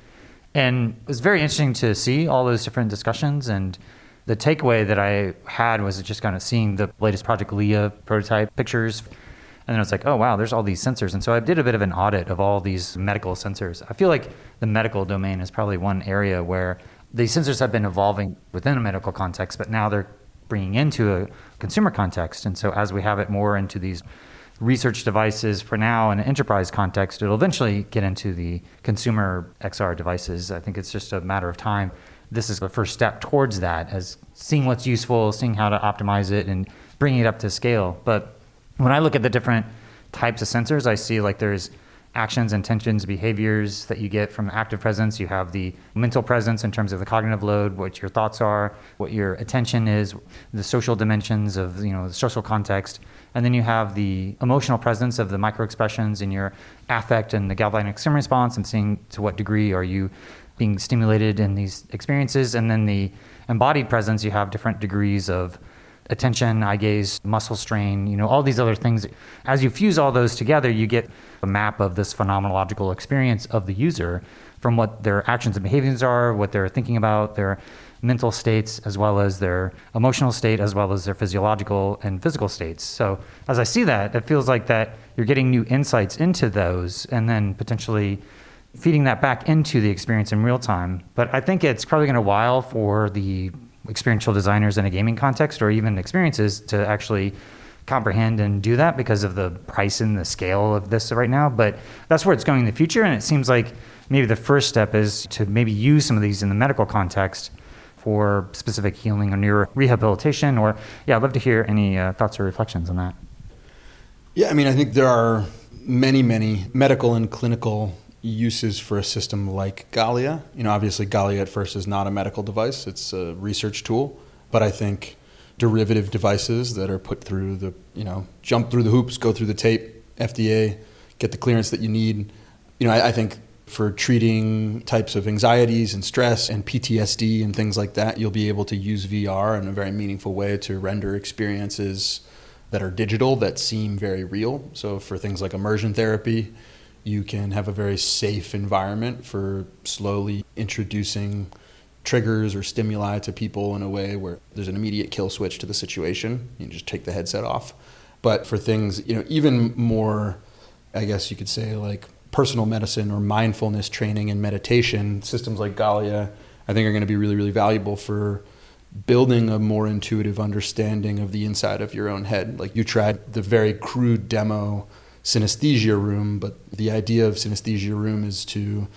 and 0.53 0.91
it 0.91 1.09
was 1.09 1.21
very 1.21 1.41
interesting 1.41 1.73
to 1.73 1.95
see 1.95 2.29
all 2.29 2.45
those 2.45 2.63
different 2.65 2.91
discussions 2.91 3.49
and. 3.49 3.79
The 4.27 4.37
takeaway 4.37 4.87
that 4.87 4.99
I 4.99 5.33
had 5.47 5.81
was 5.81 6.03
just 6.03 6.21
kind 6.21 6.37
of 6.37 6.43
seeing 6.43 6.77
the 6.77 6.91
latest 7.01 7.25
Project 7.25 7.51
Galea 7.51 7.91
prototype 8.05 8.55
pictures 8.57 9.03
and 9.69 9.75
then 9.75 9.81
was 9.81 9.93
like, 9.93 10.07
oh, 10.07 10.17
wow, 10.17 10.35
there's 10.35 10.55
all 10.55 10.63
these 10.63 10.83
sensors. 10.83 11.13
And 11.13 11.23
so 11.23 11.35
I 11.35 11.41
did 11.41 11.59
a 11.59 11.63
bit 11.63 11.75
of 11.75 11.83
an 11.83 11.93
audit 11.93 12.29
of 12.29 12.41
all 12.41 12.59
these 12.59 12.97
medical 12.97 13.35
sensors. 13.35 13.83
I 13.87 13.93
feel 13.93 14.09
like 14.09 14.31
the 14.61 14.67
medical 14.67 15.05
domain 15.05 15.43
is 15.43 15.51
probably 15.51 15.77
one 15.77 16.01
area 16.05 16.43
where 16.43 16.79
these 17.13 17.37
sensors 17.37 17.61
have 17.61 17.71
been 17.71 17.85
evolving 17.85 18.35
within 18.53 18.79
a 18.79 18.81
medical 18.81 19.13
context, 19.13 19.59
but 19.59 19.69
now 19.69 19.91
they're 19.91 20.11
bringing 20.49 20.77
into 20.77 21.15
a 21.15 21.27
consumer 21.59 21.91
context. 21.91 22.47
And 22.47 22.57
so 22.57 22.71
as 22.71 22.95
we 22.95 23.03
have 23.03 23.19
it 23.19 23.29
more 23.29 23.59
into 23.59 23.79
these 23.79 24.03
research 24.59 25.05
devices 25.05 25.61
for 25.61 25.77
now 25.77 26.13
in 26.13 26.19
an 26.19 26.25
enterprise 26.25 26.71
context, 26.71 27.21
it'll 27.21 27.35
eventually 27.35 27.83
get 27.91 28.03
into 28.05 28.33
the 28.33 28.63
consumer 28.83 29.53
XR 29.61 29.95
devices. 29.95 30.51
I 30.51 30.61
think 30.61 30.79
it's 30.79 30.91
just 30.91 31.13
a 31.13 31.21
matter 31.21 31.51
of 31.51 31.59
time. 31.59 31.93
This 32.31 32.49
is 32.49 32.59
the 32.59 32.71
first 32.71 32.95
step 32.95 33.21
towards 33.21 33.61
that, 33.61 33.91
as 33.91 34.17
seeing 34.33 34.65
what's 34.65 34.87
useful, 34.87 35.31
seeing 35.31 35.53
how 35.53 35.69
to 35.69 35.79
optimize 35.79 36.31
it, 36.31 36.47
and 36.47 36.67
bringing 36.99 37.21
it 37.21 37.27
up 37.27 37.39
to 37.41 37.51
scale. 37.51 38.01
But 38.05 38.38
when 38.79 38.93
I 38.93 39.01
look 39.01 39.15
at 39.15 39.23
the 39.23 39.31
different 39.31 39.67
types 40.13 40.41
of 40.41 40.49
sensors, 40.49 40.87
I 40.87 40.95
see 40.95 41.21
like 41.21 41.39
there's 41.39 41.71
actions, 42.15 42.53
intentions, 42.53 43.05
behaviors 43.05 43.85
that 43.87 43.99
you 43.99 44.09
get 44.09 44.33
from 44.33 44.51
active 44.51 44.81
presence. 44.81 45.21
You 45.21 45.27
have 45.27 45.53
the 45.53 45.75
mental 45.95 46.23
presence 46.23 46.65
in 46.65 46.73
terms 46.73 46.93
of 46.93 47.01
the 47.01 47.07
cognitive 47.07 47.43
load, 47.43 47.77
what 47.77 48.01
your 48.01 48.09
thoughts 48.09 48.41
are, 48.41 48.75
what 48.97 49.13
your 49.13 49.35
attention 49.35 49.87
is, 49.87 50.15
the 50.53 50.65
social 50.65 50.97
dimensions 50.97 51.57
of 51.57 51.85
you 51.85 51.93
know 51.93 52.09
the 52.09 52.15
social 52.15 52.43
context, 52.43 53.01
and 53.35 53.45
then 53.45 53.53
you 53.53 53.63
have 53.63 53.95
the 53.95 54.35
emotional 54.41 54.79
presence 54.79 55.19
of 55.19 55.29
the 55.29 55.39
micro 55.39 55.65
expressions 55.65 56.23
in 56.23 56.31
your 56.31 56.53
affect 56.89 57.35
and 57.35 57.51
the 57.51 57.55
galvanic 57.55 57.99
stim 57.99 58.15
response, 58.15 58.57
and 58.57 58.67
seeing 58.67 58.99
to 59.11 59.21
what 59.21 59.37
degree 59.37 59.73
are 59.73 59.85
you 59.85 60.11
being 60.57 60.79
stimulated 60.79 61.39
in 61.39 61.55
these 61.55 61.87
experiences, 61.91 62.55
and 62.55 62.71
then 62.71 62.87
the 62.87 63.13
embodied 63.49 63.89
presence. 63.89 64.25
You 64.25 64.31
have 64.31 64.51
different 64.51 64.81
degrees 64.81 65.29
of 65.29 65.59
attention, 66.11 66.63
eye 66.63 66.77
gaze, 66.77 67.21
muscle 67.25 67.57
strain, 67.57 68.07
you 68.07 68.17
know, 68.17 68.27
all 68.27 68.43
these 68.43 68.59
other 68.59 68.75
things. 68.75 69.07
As 69.45 69.63
you 69.63 69.71
fuse 69.71 69.99
all 69.99 70.13
those 70.13 70.35
together, 70.35 70.71
you 70.71 70.87
get 70.87 71.09
a 71.43 71.47
map 71.47 71.81
of 71.81 71.95
this 71.95 72.15
phenomenological 72.15 72.93
experience 72.93 73.47
of 73.47 73.67
the 73.67 73.75
user 73.75 74.23
from 74.61 74.77
what 74.77 75.03
their 75.03 75.29
actions 75.31 75.57
and 75.57 75.63
behaviors 75.63 76.03
are, 76.03 76.35
what 76.35 76.53
they're 76.53 76.69
thinking 76.69 76.97
about, 76.97 77.37
their 77.37 77.59
mental 78.03 78.31
states, 78.31 78.79
as 78.81 78.97
well 78.97 79.19
as 79.19 79.39
their 79.39 79.73
emotional 79.95 80.33
state, 80.33 80.61
as 80.61 80.75
well 80.75 80.93
as 80.93 81.05
their 81.05 81.15
physiological 81.15 81.99
and 82.03 82.23
physical 82.23 82.49
states. 82.49 82.85
So 82.85 83.19
as 83.49 83.59
I 83.59 83.65
see 83.65 83.85
that, 83.85 84.15
it 84.15 84.25
feels 84.25 84.49
like 84.49 84.67
that 84.67 84.97
you're 85.17 85.27
getting 85.27 85.51
new 85.51 85.65
insights 85.69 86.17
into 86.17 86.49
those 86.49 87.07
and 87.07 87.29
then 87.29 87.55
potentially 87.55 88.21
feeding 88.77 89.05
that 89.05 89.21
back 89.21 89.49
into 89.49 89.81
the 89.81 89.91
experience 89.91 90.33
in 90.33 90.43
real 90.43 90.59
time. 90.59 91.03
But 91.15 91.35
I 91.35 91.41
think 91.41 91.65
it's 91.65 91.85
probably 91.85 92.07
going 92.07 92.15
to 92.15 92.21
while 92.21 92.63
for 92.63 93.11
the 93.11 93.51
experiential 93.89 94.33
designers 94.33 94.79
in 94.79 94.85
a 94.85 94.91
gaming 94.91 95.17
context 95.17 95.63
or 95.63 95.71
even 95.71 95.99
experiences 95.99 96.61
to 96.61 96.87
actually 96.87 97.33
comprehend 97.87 98.39
and 98.39 98.63
do 98.63 98.77
that 98.77 98.97
because 98.97 99.25
of 99.25 99.35
the 99.35 99.51
price 99.67 100.01
and 100.01 100.19
the 100.19 100.25
scale 100.25 100.75
of 100.75 100.91
this 100.91 101.11
right 101.11 101.31
now. 101.31 101.49
But 101.49 101.79
that's 102.09 102.25
where 102.25 102.35
it's 102.35 102.45
going 102.45 102.61
in 102.61 102.67
the 102.67 102.73
future. 102.73 103.03
And 103.03 103.15
it 103.15 103.23
seems 103.23 103.49
like 103.49 103.73
maybe 104.11 104.27
the 104.27 104.37
first 104.37 104.69
step 104.69 104.95
is 104.95 105.27
to 105.31 105.47
maybe 105.47 105.73
use 105.73 106.05
some 106.05 106.17
of 106.17 106.23
these 106.23 106.43
in 106.43 106.51
the 106.51 106.55
medical 106.55 106.87
context 106.87 107.51
for 107.97 108.49
specific 108.53 108.95
healing 108.95 109.33
or 109.33 109.37
neuro 109.37 109.67
rehabilitation. 109.75 110.59
Or, 110.59 110.77
yeah, 111.07 111.17
I'd 111.17 111.23
love 111.23 111.33
to 111.33 111.41
hear 111.41 111.65
any 111.67 111.99
uh, 111.99 112.13
thoughts 112.13 112.39
or 112.39 112.45
reflections 112.45 112.91
on 112.91 112.97
that. 112.97 113.15
Yeah, 114.35 114.51
I 114.51 114.53
mean, 114.53 114.67
I 114.67 114.73
think 114.73 114.93
there 114.93 115.09
are 115.09 115.47
many, 115.81 116.23
many 116.23 116.67
medical 116.75 117.15
and 117.15 117.31
clinical 117.31 117.97
uses 118.21 118.79
for 118.79 118.99
a 118.99 119.05
system 119.05 119.49
like 119.49 119.91
Galea. 119.93 120.43
You 120.55 120.65
know, 120.65 120.71
obviously, 120.71 121.07
Galea 121.07 121.41
at 121.41 121.49
first 121.49 121.77
is 121.77 121.87
not 121.87 122.07
a 122.07 122.11
medical 122.11 122.43
device, 122.43 122.87
it's 122.87 123.13
a 123.13 123.35
research 123.35 123.85
tool. 123.85 124.21
But 124.51 124.63
I 124.63 124.71
think 124.71 125.17
derivative 125.59 126.11
devices 126.11 126.75
that 126.75 126.89
are 126.91 126.99
put 126.99 127.23
through 127.23 127.57
the, 127.57 127.75
you 127.95 128.05
know, 128.05 128.27
jump 128.43 128.71
through 128.71 128.85
the 128.85 128.91
hoops, 128.91 129.19
go 129.19 129.33
through 129.33 129.47
the 129.47 129.55
tape, 129.55 130.03
FDA, 130.17 130.79
get 131.19 131.33
the 131.33 131.39
clearance 131.39 131.71
that 131.71 131.81
you 131.81 131.89
need. 131.89 132.33
You 132.79 132.87
know, 132.87 132.95
I, 132.95 133.09
I 133.09 133.13
think 133.13 133.39
for 133.67 133.91
treating 133.91 134.81
types 134.83 135.15
of 135.15 135.29
anxieties 135.29 135.93
and 135.93 136.05
stress 136.05 136.49
and 136.49 136.65
PTSD 136.65 137.45
and 137.45 137.55
things 137.55 137.77
like 137.77 137.95
that, 137.95 138.19
you'll 138.19 138.31
be 138.31 138.49
able 138.49 138.65
to 138.65 138.77
use 138.77 139.07
VR 139.07 139.61
in 139.61 139.69
a 139.69 139.73
very 139.73 139.91
meaningful 139.91 140.33
way 140.33 140.57
to 140.59 140.79
render 140.79 141.15
experiences 141.15 142.21
that 142.71 142.83
are 142.83 142.91
digital 142.91 143.37
that 143.37 143.59
seem 143.59 143.99
very 143.99 144.25
real. 144.25 144.71
So 144.73 144.99
for 144.99 145.19
things 145.19 145.43
like 145.43 145.55
immersion 145.55 145.95
therapy, 145.95 146.55
you 147.09 147.25
can 147.25 147.51
have 147.53 147.67
a 147.67 147.73
very 147.73 147.97
safe 147.97 148.55
environment 148.55 149.25
for 149.25 149.67
slowly 149.85 150.45
introducing 150.57 151.51
triggers 152.05 152.55
or 152.55 152.63
stimuli 152.63 153.19
to 153.19 153.33
people 153.33 153.75
in 153.75 153.83
a 153.83 153.89
way 153.89 154.17
where 154.17 154.39
there's 154.55 154.69
an 154.69 154.77
immediate 154.77 155.11
kill 155.11 155.31
switch 155.31 155.59
to 155.59 155.67
the 155.67 155.75
situation. 155.75 156.49
You 156.59 156.67
just 156.67 156.87
take 156.87 157.05
the 157.05 157.13
headset 157.13 157.45
off. 157.45 157.75
But 158.23 158.47
for 158.47 158.59
things, 158.59 159.07
you 159.07 159.15
know, 159.15 159.25
even 159.29 159.75
more, 159.77 160.39
I 160.95 161.05
guess 161.05 161.31
you 161.31 161.37
could 161.37 161.49
say, 161.49 161.75
like 161.75 162.07
personal 162.31 162.67
medicine 162.67 163.11
or 163.11 163.21
mindfulness 163.21 163.89
training 163.89 164.31
and 164.31 164.41
meditation, 164.41 165.23
systems 165.23 165.59
like 165.61 165.77
Galea, 165.77 166.31
I 166.67 166.73
think 166.73 166.87
are 166.87 166.93
going 166.93 167.01
to 167.01 167.07
be 167.07 167.17
really, 167.17 167.37
really 167.37 167.51
valuable 167.51 167.97
for 167.97 168.43
building 169.07 169.49
a 169.51 169.59
more 169.59 169.87
intuitive 169.87 170.41
understanding 170.41 171.19
of 171.19 171.33
the 171.33 171.45
inside 171.45 171.81
of 171.81 171.95
your 171.95 172.09
own 172.09 172.25
head. 172.25 172.59
Like 172.59 172.75
you 172.75 172.85
tried 172.85 173.33
the 173.33 173.43
very 173.43 173.73
crude 173.73 174.29
demo 174.29 174.87
synesthesia 175.29 176.03
room, 176.03 176.39
but 176.39 176.71
the 176.71 176.91
idea 176.91 177.27
of 177.27 177.35
synesthesia 177.35 177.95
room 177.95 178.25
is 178.25 178.47
to 178.47 178.89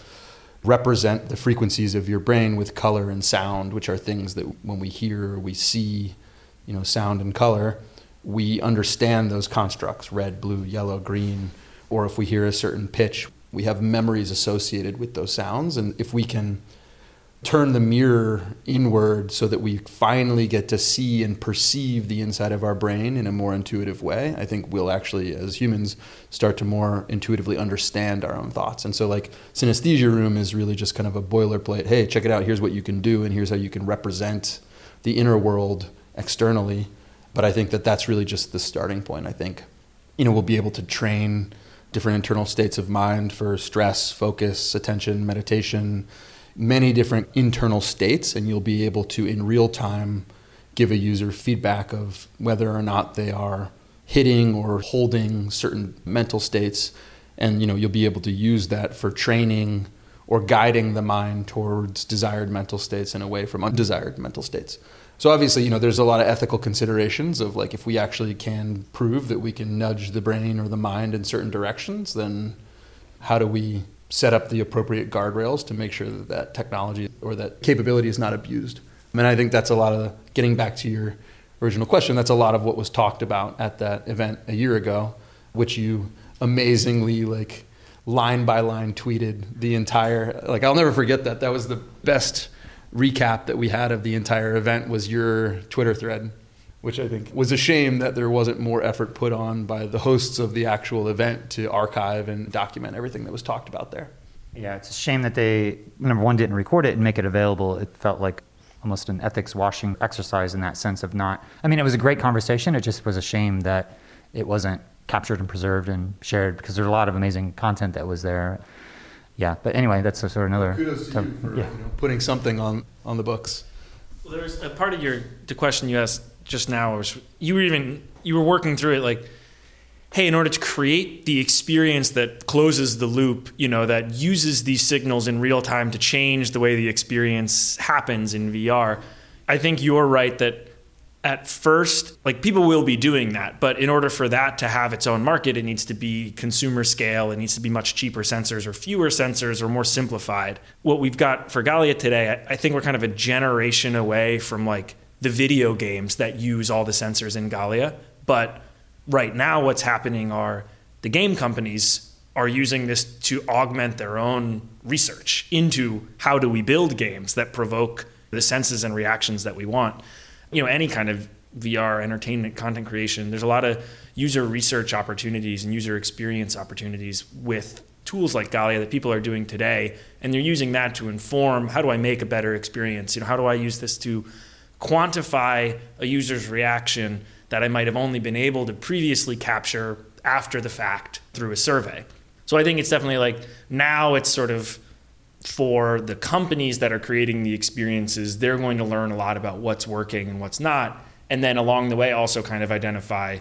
represent 0.63 1.27
the 1.27 1.35
frequencies 1.35 1.93
of 1.93 2.07
your 2.07 2.21
brain 2.21 2.55
with 2.55 2.73
color 2.73 3.09
and 3.09 3.21
sound, 3.21 3.73
which 3.73 3.89
are 3.89 3.97
things 3.97 4.35
that 4.35 4.45
when 4.63 4.79
we 4.79 4.87
hear, 4.87 5.37
we 5.37 5.53
see, 5.53 6.15
you 6.65 6.73
know, 6.73 6.83
sound 6.83 7.19
and 7.19 7.35
color, 7.35 7.79
we 8.23 8.61
understand 8.61 9.29
those 9.29 9.49
constructs 9.49 10.13
red, 10.13 10.39
blue, 10.39 10.63
yellow, 10.63 10.99
green, 10.99 11.51
or 11.89 12.05
if 12.05 12.17
we 12.17 12.25
hear 12.25 12.45
a 12.45 12.53
certain 12.53 12.87
pitch, 12.87 13.27
we 13.51 13.63
have 13.63 13.81
memories 13.81 14.31
associated 14.31 14.99
with 14.99 15.15
those 15.15 15.33
sounds. 15.33 15.75
And 15.75 15.99
if 15.99 16.13
we 16.13 16.23
can 16.23 16.61
turn 17.43 17.73
the 17.73 17.79
mirror 17.79 18.55
inward 18.67 19.31
so 19.31 19.47
that 19.47 19.61
we 19.61 19.77
finally 19.77 20.47
get 20.47 20.67
to 20.67 20.77
see 20.77 21.23
and 21.23 21.41
perceive 21.41 22.07
the 22.07 22.21
inside 22.21 22.51
of 22.51 22.63
our 22.63 22.75
brain 22.75 23.17
in 23.17 23.25
a 23.25 23.31
more 23.31 23.55
intuitive 23.55 24.03
way, 24.03 24.35
I 24.37 24.45
think 24.45 24.71
we'll 24.71 24.91
actually, 24.91 25.35
as 25.35 25.59
humans, 25.59 25.97
start 26.29 26.55
to 26.57 26.65
more 26.65 27.03
intuitively 27.09 27.57
understand 27.57 28.23
our 28.23 28.35
own 28.35 28.51
thoughts. 28.51 28.85
And 28.85 28.95
so, 28.95 29.07
like, 29.07 29.31
synesthesia 29.55 30.13
room 30.13 30.37
is 30.37 30.53
really 30.53 30.75
just 30.75 30.93
kind 30.93 31.07
of 31.07 31.15
a 31.15 31.21
boilerplate 31.21 31.87
hey, 31.87 32.05
check 32.05 32.25
it 32.25 32.31
out, 32.31 32.43
here's 32.43 32.61
what 32.61 32.73
you 32.73 32.83
can 32.83 33.01
do, 33.01 33.23
and 33.23 33.33
here's 33.33 33.49
how 33.49 33.55
you 33.55 33.71
can 33.71 33.87
represent 33.87 34.59
the 35.01 35.17
inner 35.17 35.37
world 35.37 35.89
externally. 36.15 36.87
But 37.33 37.43
I 37.43 37.51
think 37.51 37.71
that 37.71 37.83
that's 37.83 38.07
really 38.07 38.25
just 38.25 38.51
the 38.51 38.59
starting 38.59 39.01
point. 39.01 39.25
I 39.25 39.31
think, 39.31 39.63
you 40.15 40.25
know, 40.25 40.31
we'll 40.31 40.43
be 40.43 40.57
able 40.57 40.71
to 40.71 40.83
train 40.83 41.53
different 41.91 42.17
internal 42.17 42.45
states 42.45 42.77
of 42.77 42.87
mind 42.87 43.33
for 43.33 43.57
stress, 43.57 44.11
focus, 44.11 44.75
attention, 44.75 45.25
meditation 45.25 46.07
many 46.55 46.93
different 46.93 47.29
internal 47.33 47.81
states, 47.81 48.35
and 48.35 48.47
you'll 48.47 48.59
be 48.59 48.85
able 48.85 49.03
to, 49.05 49.25
in 49.25 49.45
real 49.45 49.69
time, 49.69 50.25
give 50.75 50.91
a 50.91 50.97
user 50.97 51.31
feedback 51.31 51.93
of 51.93 52.27
whether 52.37 52.71
or 52.71 52.81
not 52.81 53.15
they 53.15 53.31
are 53.31 53.71
hitting 54.05 54.53
or 54.53 54.79
holding 54.79 55.49
certain 55.49 55.99
mental 56.05 56.39
states. 56.39 56.91
And 57.37 57.61
you 57.61 57.67
know, 57.67 57.75
you'll 57.75 57.89
be 57.89 58.05
able 58.05 58.21
to 58.21 58.31
use 58.31 58.67
that 58.67 58.95
for 58.95 59.11
training 59.11 59.87
or 60.27 60.39
guiding 60.39 60.93
the 60.93 61.01
mind 61.01 61.47
towards 61.47 62.05
desired 62.05 62.49
mental 62.49 62.77
states 62.77 63.13
and 63.13 63.23
away 63.23 63.45
from 63.45 63.63
undesired 63.63 64.17
mental 64.17 64.43
states. 64.43 64.77
So 65.17 65.29
obviously, 65.29 65.63
you 65.63 65.69
know, 65.69 65.77
there's 65.77 65.99
a 65.99 66.03
lot 66.03 66.19
of 66.19 66.27
ethical 66.27 66.57
considerations 66.57 67.41
of 67.41 67.55
like 67.55 67.73
if 67.73 67.85
we 67.85 67.97
actually 67.97 68.33
can 68.33 68.85
prove 68.91 69.27
that 69.27 69.39
we 69.39 69.51
can 69.51 69.77
nudge 69.77 70.11
the 70.11 70.21
brain 70.21 70.59
or 70.59 70.67
the 70.67 70.77
mind 70.77 71.13
in 71.13 71.23
certain 71.23 71.51
directions, 71.51 72.13
then 72.13 72.55
how 73.19 73.37
do 73.37 73.45
we 73.45 73.83
set 74.11 74.33
up 74.33 74.49
the 74.49 74.59
appropriate 74.59 75.09
guardrails 75.09 75.65
to 75.65 75.73
make 75.73 75.91
sure 75.91 76.09
that 76.09 76.27
that 76.27 76.53
technology 76.53 77.09
or 77.21 77.33
that 77.33 77.61
capability 77.63 78.09
is 78.09 78.19
not 78.19 78.33
abused. 78.33 78.81
I 79.13 79.17
mean, 79.17 79.25
I 79.25 79.35
think 79.35 79.51
that's 79.51 79.69
a 79.69 79.75
lot 79.75 79.93
of 79.93 80.13
getting 80.33 80.55
back 80.55 80.75
to 80.77 80.89
your 80.89 81.15
original 81.61 81.87
question. 81.87 82.15
That's 82.15 82.29
a 82.29 82.35
lot 82.35 82.53
of 82.53 82.63
what 82.63 82.75
was 82.75 82.89
talked 82.89 83.21
about 83.21 83.59
at 83.59 83.79
that 83.79 84.07
event 84.09 84.39
a 84.47 84.53
year 84.53 84.75
ago, 84.75 85.15
which 85.53 85.77
you 85.77 86.11
amazingly 86.41 87.23
like 87.23 87.65
line 88.05 88.45
by 88.45 88.59
line 88.59 88.93
tweeted 88.93 89.45
the 89.59 89.75
entire. 89.75 90.41
Like 90.45 90.63
I'll 90.65 90.75
never 90.75 90.91
forget 90.91 91.23
that. 91.23 91.39
That 91.39 91.53
was 91.53 91.69
the 91.69 91.77
best 92.03 92.49
recap 92.93 93.45
that 93.45 93.57
we 93.57 93.69
had 93.69 93.93
of 93.93 94.03
the 94.03 94.15
entire 94.15 94.57
event. 94.57 94.89
Was 94.89 95.09
your 95.09 95.61
Twitter 95.69 95.93
thread 95.93 96.31
which 96.81 96.99
I 96.99 97.07
think 97.07 97.33
was 97.33 97.51
a 97.51 97.57
shame 97.57 97.99
that 97.99 98.15
there 98.15 98.29
wasn't 98.29 98.59
more 98.59 98.83
effort 98.83 99.13
put 99.13 99.31
on 99.31 99.65
by 99.65 99.85
the 99.85 99.99
hosts 99.99 100.39
of 100.39 100.53
the 100.53 100.65
actual 100.65 101.07
event 101.07 101.49
to 101.51 101.71
archive 101.71 102.27
and 102.27 102.51
document 102.51 102.95
everything 102.95 103.23
that 103.25 103.31
was 103.31 103.43
talked 103.43 103.69
about 103.69 103.91
there. 103.91 104.09
Yeah, 104.55 104.75
it's 104.75 104.89
a 104.89 104.93
shame 104.93 105.21
that 105.21 105.35
they, 105.35 105.79
number 105.99 106.23
one, 106.23 106.35
didn't 106.35 106.55
record 106.55 106.85
it 106.85 106.93
and 106.93 107.03
make 107.03 107.17
it 107.17 107.25
available. 107.25 107.77
It 107.77 107.95
felt 107.95 108.19
like 108.19 108.43
almost 108.83 109.09
an 109.09 109.21
ethics 109.21 109.55
washing 109.55 109.95
exercise 110.01 110.53
in 110.53 110.61
that 110.61 110.75
sense 110.75 111.03
of 111.03 111.13
not, 111.13 111.43
I 111.63 111.67
mean, 111.67 111.79
it 111.79 111.83
was 111.83 111.93
a 111.93 111.99
great 111.99 112.19
conversation. 112.19 112.75
It 112.75 112.81
just 112.81 113.05
was 113.05 113.15
a 113.15 113.21
shame 113.21 113.61
that 113.61 113.97
it 114.33 114.47
wasn't 114.47 114.81
captured 115.07 115.39
and 115.39 115.47
preserved 115.47 115.87
and 115.87 116.15
shared 116.21 116.57
because 116.57 116.75
there's 116.75 116.87
a 116.87 116.91
lot 116.91 117.07
of 117.07 117.15
amazing 117.15 117.53
content 117.53 117.93
that 117.93 118.07
was 118.07 118.23
there. 118.23 118.59
Yeah, 119.37 119.55
but 119.61 119.75
anyway, 119.75 120.01
that's 120.01 120.23
a 120.23 120.29
sort 120.29 120.45
of 120.45 120.51
another. 120.51 120.73
Kudos 120.73 121.09
to 121.09 121.21
you 121.21 121.31
for 121.41 121.55
yeah. 121.55 121.69
you 121.69 121.77
know, 121.77 121.91
putting 121.97 122.19
something 122.19 122.59
on, 122.59 122.85
on 123.05 123.17
the 123.17 123.23
books. 123.23 123.63
Well, 124.23 124.33
there's 124.33 124.61
a 124.61 124.69
part 124.69 124.93
of 124.93 125.01
your 125.01 125.21
the 125.47 125.55
question 125.55 125.89
you 125.89 125.97
asked 125.97 126.21
just 126.51 126.69
now 126.69 126.97
was 126.97 127.17
you 127.39 127.55
were 127.55 127.61
even 127.61 128.03
you 128.23 128.35
were 128.35 128.43
working 128.43 128.75
through 128.75 128.93
it 128.93 128.99
like 128.99 129.27
hey 130.13 130.27
in 130.27 130.35
order 130.35 130.49
to 130.49 130.59
create 130.59 131.25
the 131.25 131.39
experience 131.39 132.09
that 132.11 132.45
closes 132.45 132.97
the 132.97 133.05
loop 133.05 133.49
you 133.55 133.69
know 133.69 133.85
that 133.85 134.13
uses 134.13 134.65
these 134.65 134.81
signals 134.81 135.29
in 135.29 135.39
real 135.39 135.61
time 135.61 135.89
to 135.89 135.97
change 135.97 136.51
the 136.51 136.59
way 136.59 136.75
the 136.75 136.89
experience 136.89 137.77
happens 137.77 138.33
in 138.33 138.51
VR 138.51 139.01
I 139.47 139.57
think 139.57 139.81
you're 139.81 140.05
right 140.05 140.37
that 140.39 140.67
at 141.23 141.47
first 141.47 142.17
like 142.25 142.41
people 142.41 142.67
will 142.67 142.83
be 142.83 142.97
doing 142.97 143.31
that 143.31 143.61
but 143.61 143.79
in 143.79 143.89
order 143.89 144.09
for 144.09 144.27
that 144.27 144.57
to 144.57 144.67
have 144.67 144.91
its 144.91 145.07
own 145.07 145.23
market 145.23 145.55
it 145.55 145.63
needs 145.63 145.85
to 145.85 145.93
be 145.93 146.31
consumer 146.31 146.83
scale 146.83 147.31
it 147.31 147.37
needs 147.37 147.55
to 147.55 147.61
be 147.61 147.69
much 147.69 147.95
cheaper 147.95 148.23
sensors 148.23 148.67
or 148.67 148.73
fewer 148.73 149.07
sensors 149.07 149.61
or 149.61 149.69
more 149.69 149.85
simplified. 149.85 150.59
What 150.81 150.99
we've 150.99 151.15
got 151.15 151.49
for 151.49 151.63
Galea 151.63 151.97
today 151.97 152.43
I 152.49 152.57
think 152.57 152.75
we're 152.75 152.81
kind 152.81 152.97
of 152.97 153.03
a 153.03 153.07
generation 153.07 153.95
away 153.95 154.37
from 154.37 154.65
like 154.65 154.95
the 155.21 155.29
video 155.29 155.73
games 155.73 156.15
that 156.17 156.39
use 156.39 156.69
all 156.69 156.83
the 156.83 156.91
sensors 156.91 157.35
in 157.35 157.49
Galea. 157.49 157.95
But 158.25 158.61
right 159.07 159.35
now, 159.35 159.63
what's 159.63 159.83
happening 159.83 160.31
are 160.31 160.65
the 161.01 161.09
game 161.09 161.35
companies 161.35 162.13
are 162.35 162.47
using 162.47 162.87
this 162.87 163.03
to 163.03 163.43
augment 163.47 163.97
their 163.97 164.17
own 164.17 164.67
research 164.83 165.47
into 165.51 166.07
how 166.17 166.39
do 166.39 166.49
we 166.49 166.61
build 166.61 166.97
games 166.97 167.35
that 167.35 167.53
provoke 167.53 168.05
the 168.31 168.41
senses 168.41 168.83
and 168.83 168.95
reactions 168.95 169.43
that 169.43 169.55
we 169.55 169.65
want. 169.65 170.01
You 170.51 170.63
know, 170.63 170.67
any 170.67 170.87
kind 170.87 171.09
of 171.09 171.27
VR 171.57 172.01
entertainment 172.01 172.55
content 172.55 172.87
creation, 172.87 173.29
there's 173.29 173.43
a 173.43 173.47
lot 173.47 173.65
of 173.65 173.83
user 174.15 174.45
research 174.45 174.93
opportunities 174.93 175.65
and 175.65 175.73
user 175.73 175.97
experience 175.97 176.55
opportunities 176.55 177.25
with 177.33 177.83
tools 178.05 178.33
like 178.33 178.49
Galea 178.49 178.79
that 178.79 178.89
people 178.89 179.11
are 179.11 179.19
doing 179.19 179.45
today, 179.45 179.97
and 180.21 180.33
they're 180.33 180.41
using 180.41 180.71
that 180.71 180.95
to 180.95 181.09
inform 181.09 181.67
how 181.67 181.81
do 181.81 181.89
I 181.89 181.97
make 181.97 182.21
a 182.21 182.25
better 182.25 182.55
experience? 182.55 183.15
You 183.15 183.19
know, 183.19 183.27
how 183.27 183.37
do 183.37 183.45
I 183.45 183.53
use 183.53 183.79
this 183.79 183.97
to 183.99 184.25
quantify 184.81 185.79
a 185.99 186.05
user's 186.05 186.49
reaction 186.49 187.23
that 187.49 187.63
I 187.63 187.69
might 187.69 187.87
have 187.87 187.95
only 187.95 188.19
been 188.19 188.35
able 188.35 188.65
to 188.65 188.73
previously 188.73 189.37
capture 189.37 189.97
after 190.25 190.59
the 190.59 190.69
fact 190.69 191.21
through 191.33 191.51
a 191.51 191.55
survey. 191.55 192.03
So 192.45 192.57
I 192.57 192.63
think 192.63 192.79
it's 192.79 192.89
definitely 192.89 193.17
like 193.17 193.37
now 193.69 194.15
it's 194.15 194.29
sort 194.29 194.51
of 194.51 194.77
for 195.43 196.01
the 196.01 196.15
companies 196.15 196.79
that 196.79 196.91
are 196.91 196.99
creating 196.99 197.43
the 197.43 197.53
experiences, 197.53 198.39
they're 198.39 198.57
going 198.57 198.77
to 198.77 198.83
learn 198.83 199.11
a 199.11 199.15
lot 199.15 199.37
about 199.37 199.57
what's 199.57 199.87
working 199.87 200.29
and 200.29 200.39
what's 200.39 200.59
not. 200.59 201.03
And 201.29 201.43
then 201.43 201.57
along 201.57 201.89
the 201.89 201.95
way, 201.95 202.11
also 202.11 202.43
kind 202.43 202.63
of 202.63 202.71
identify, 202.71 203.39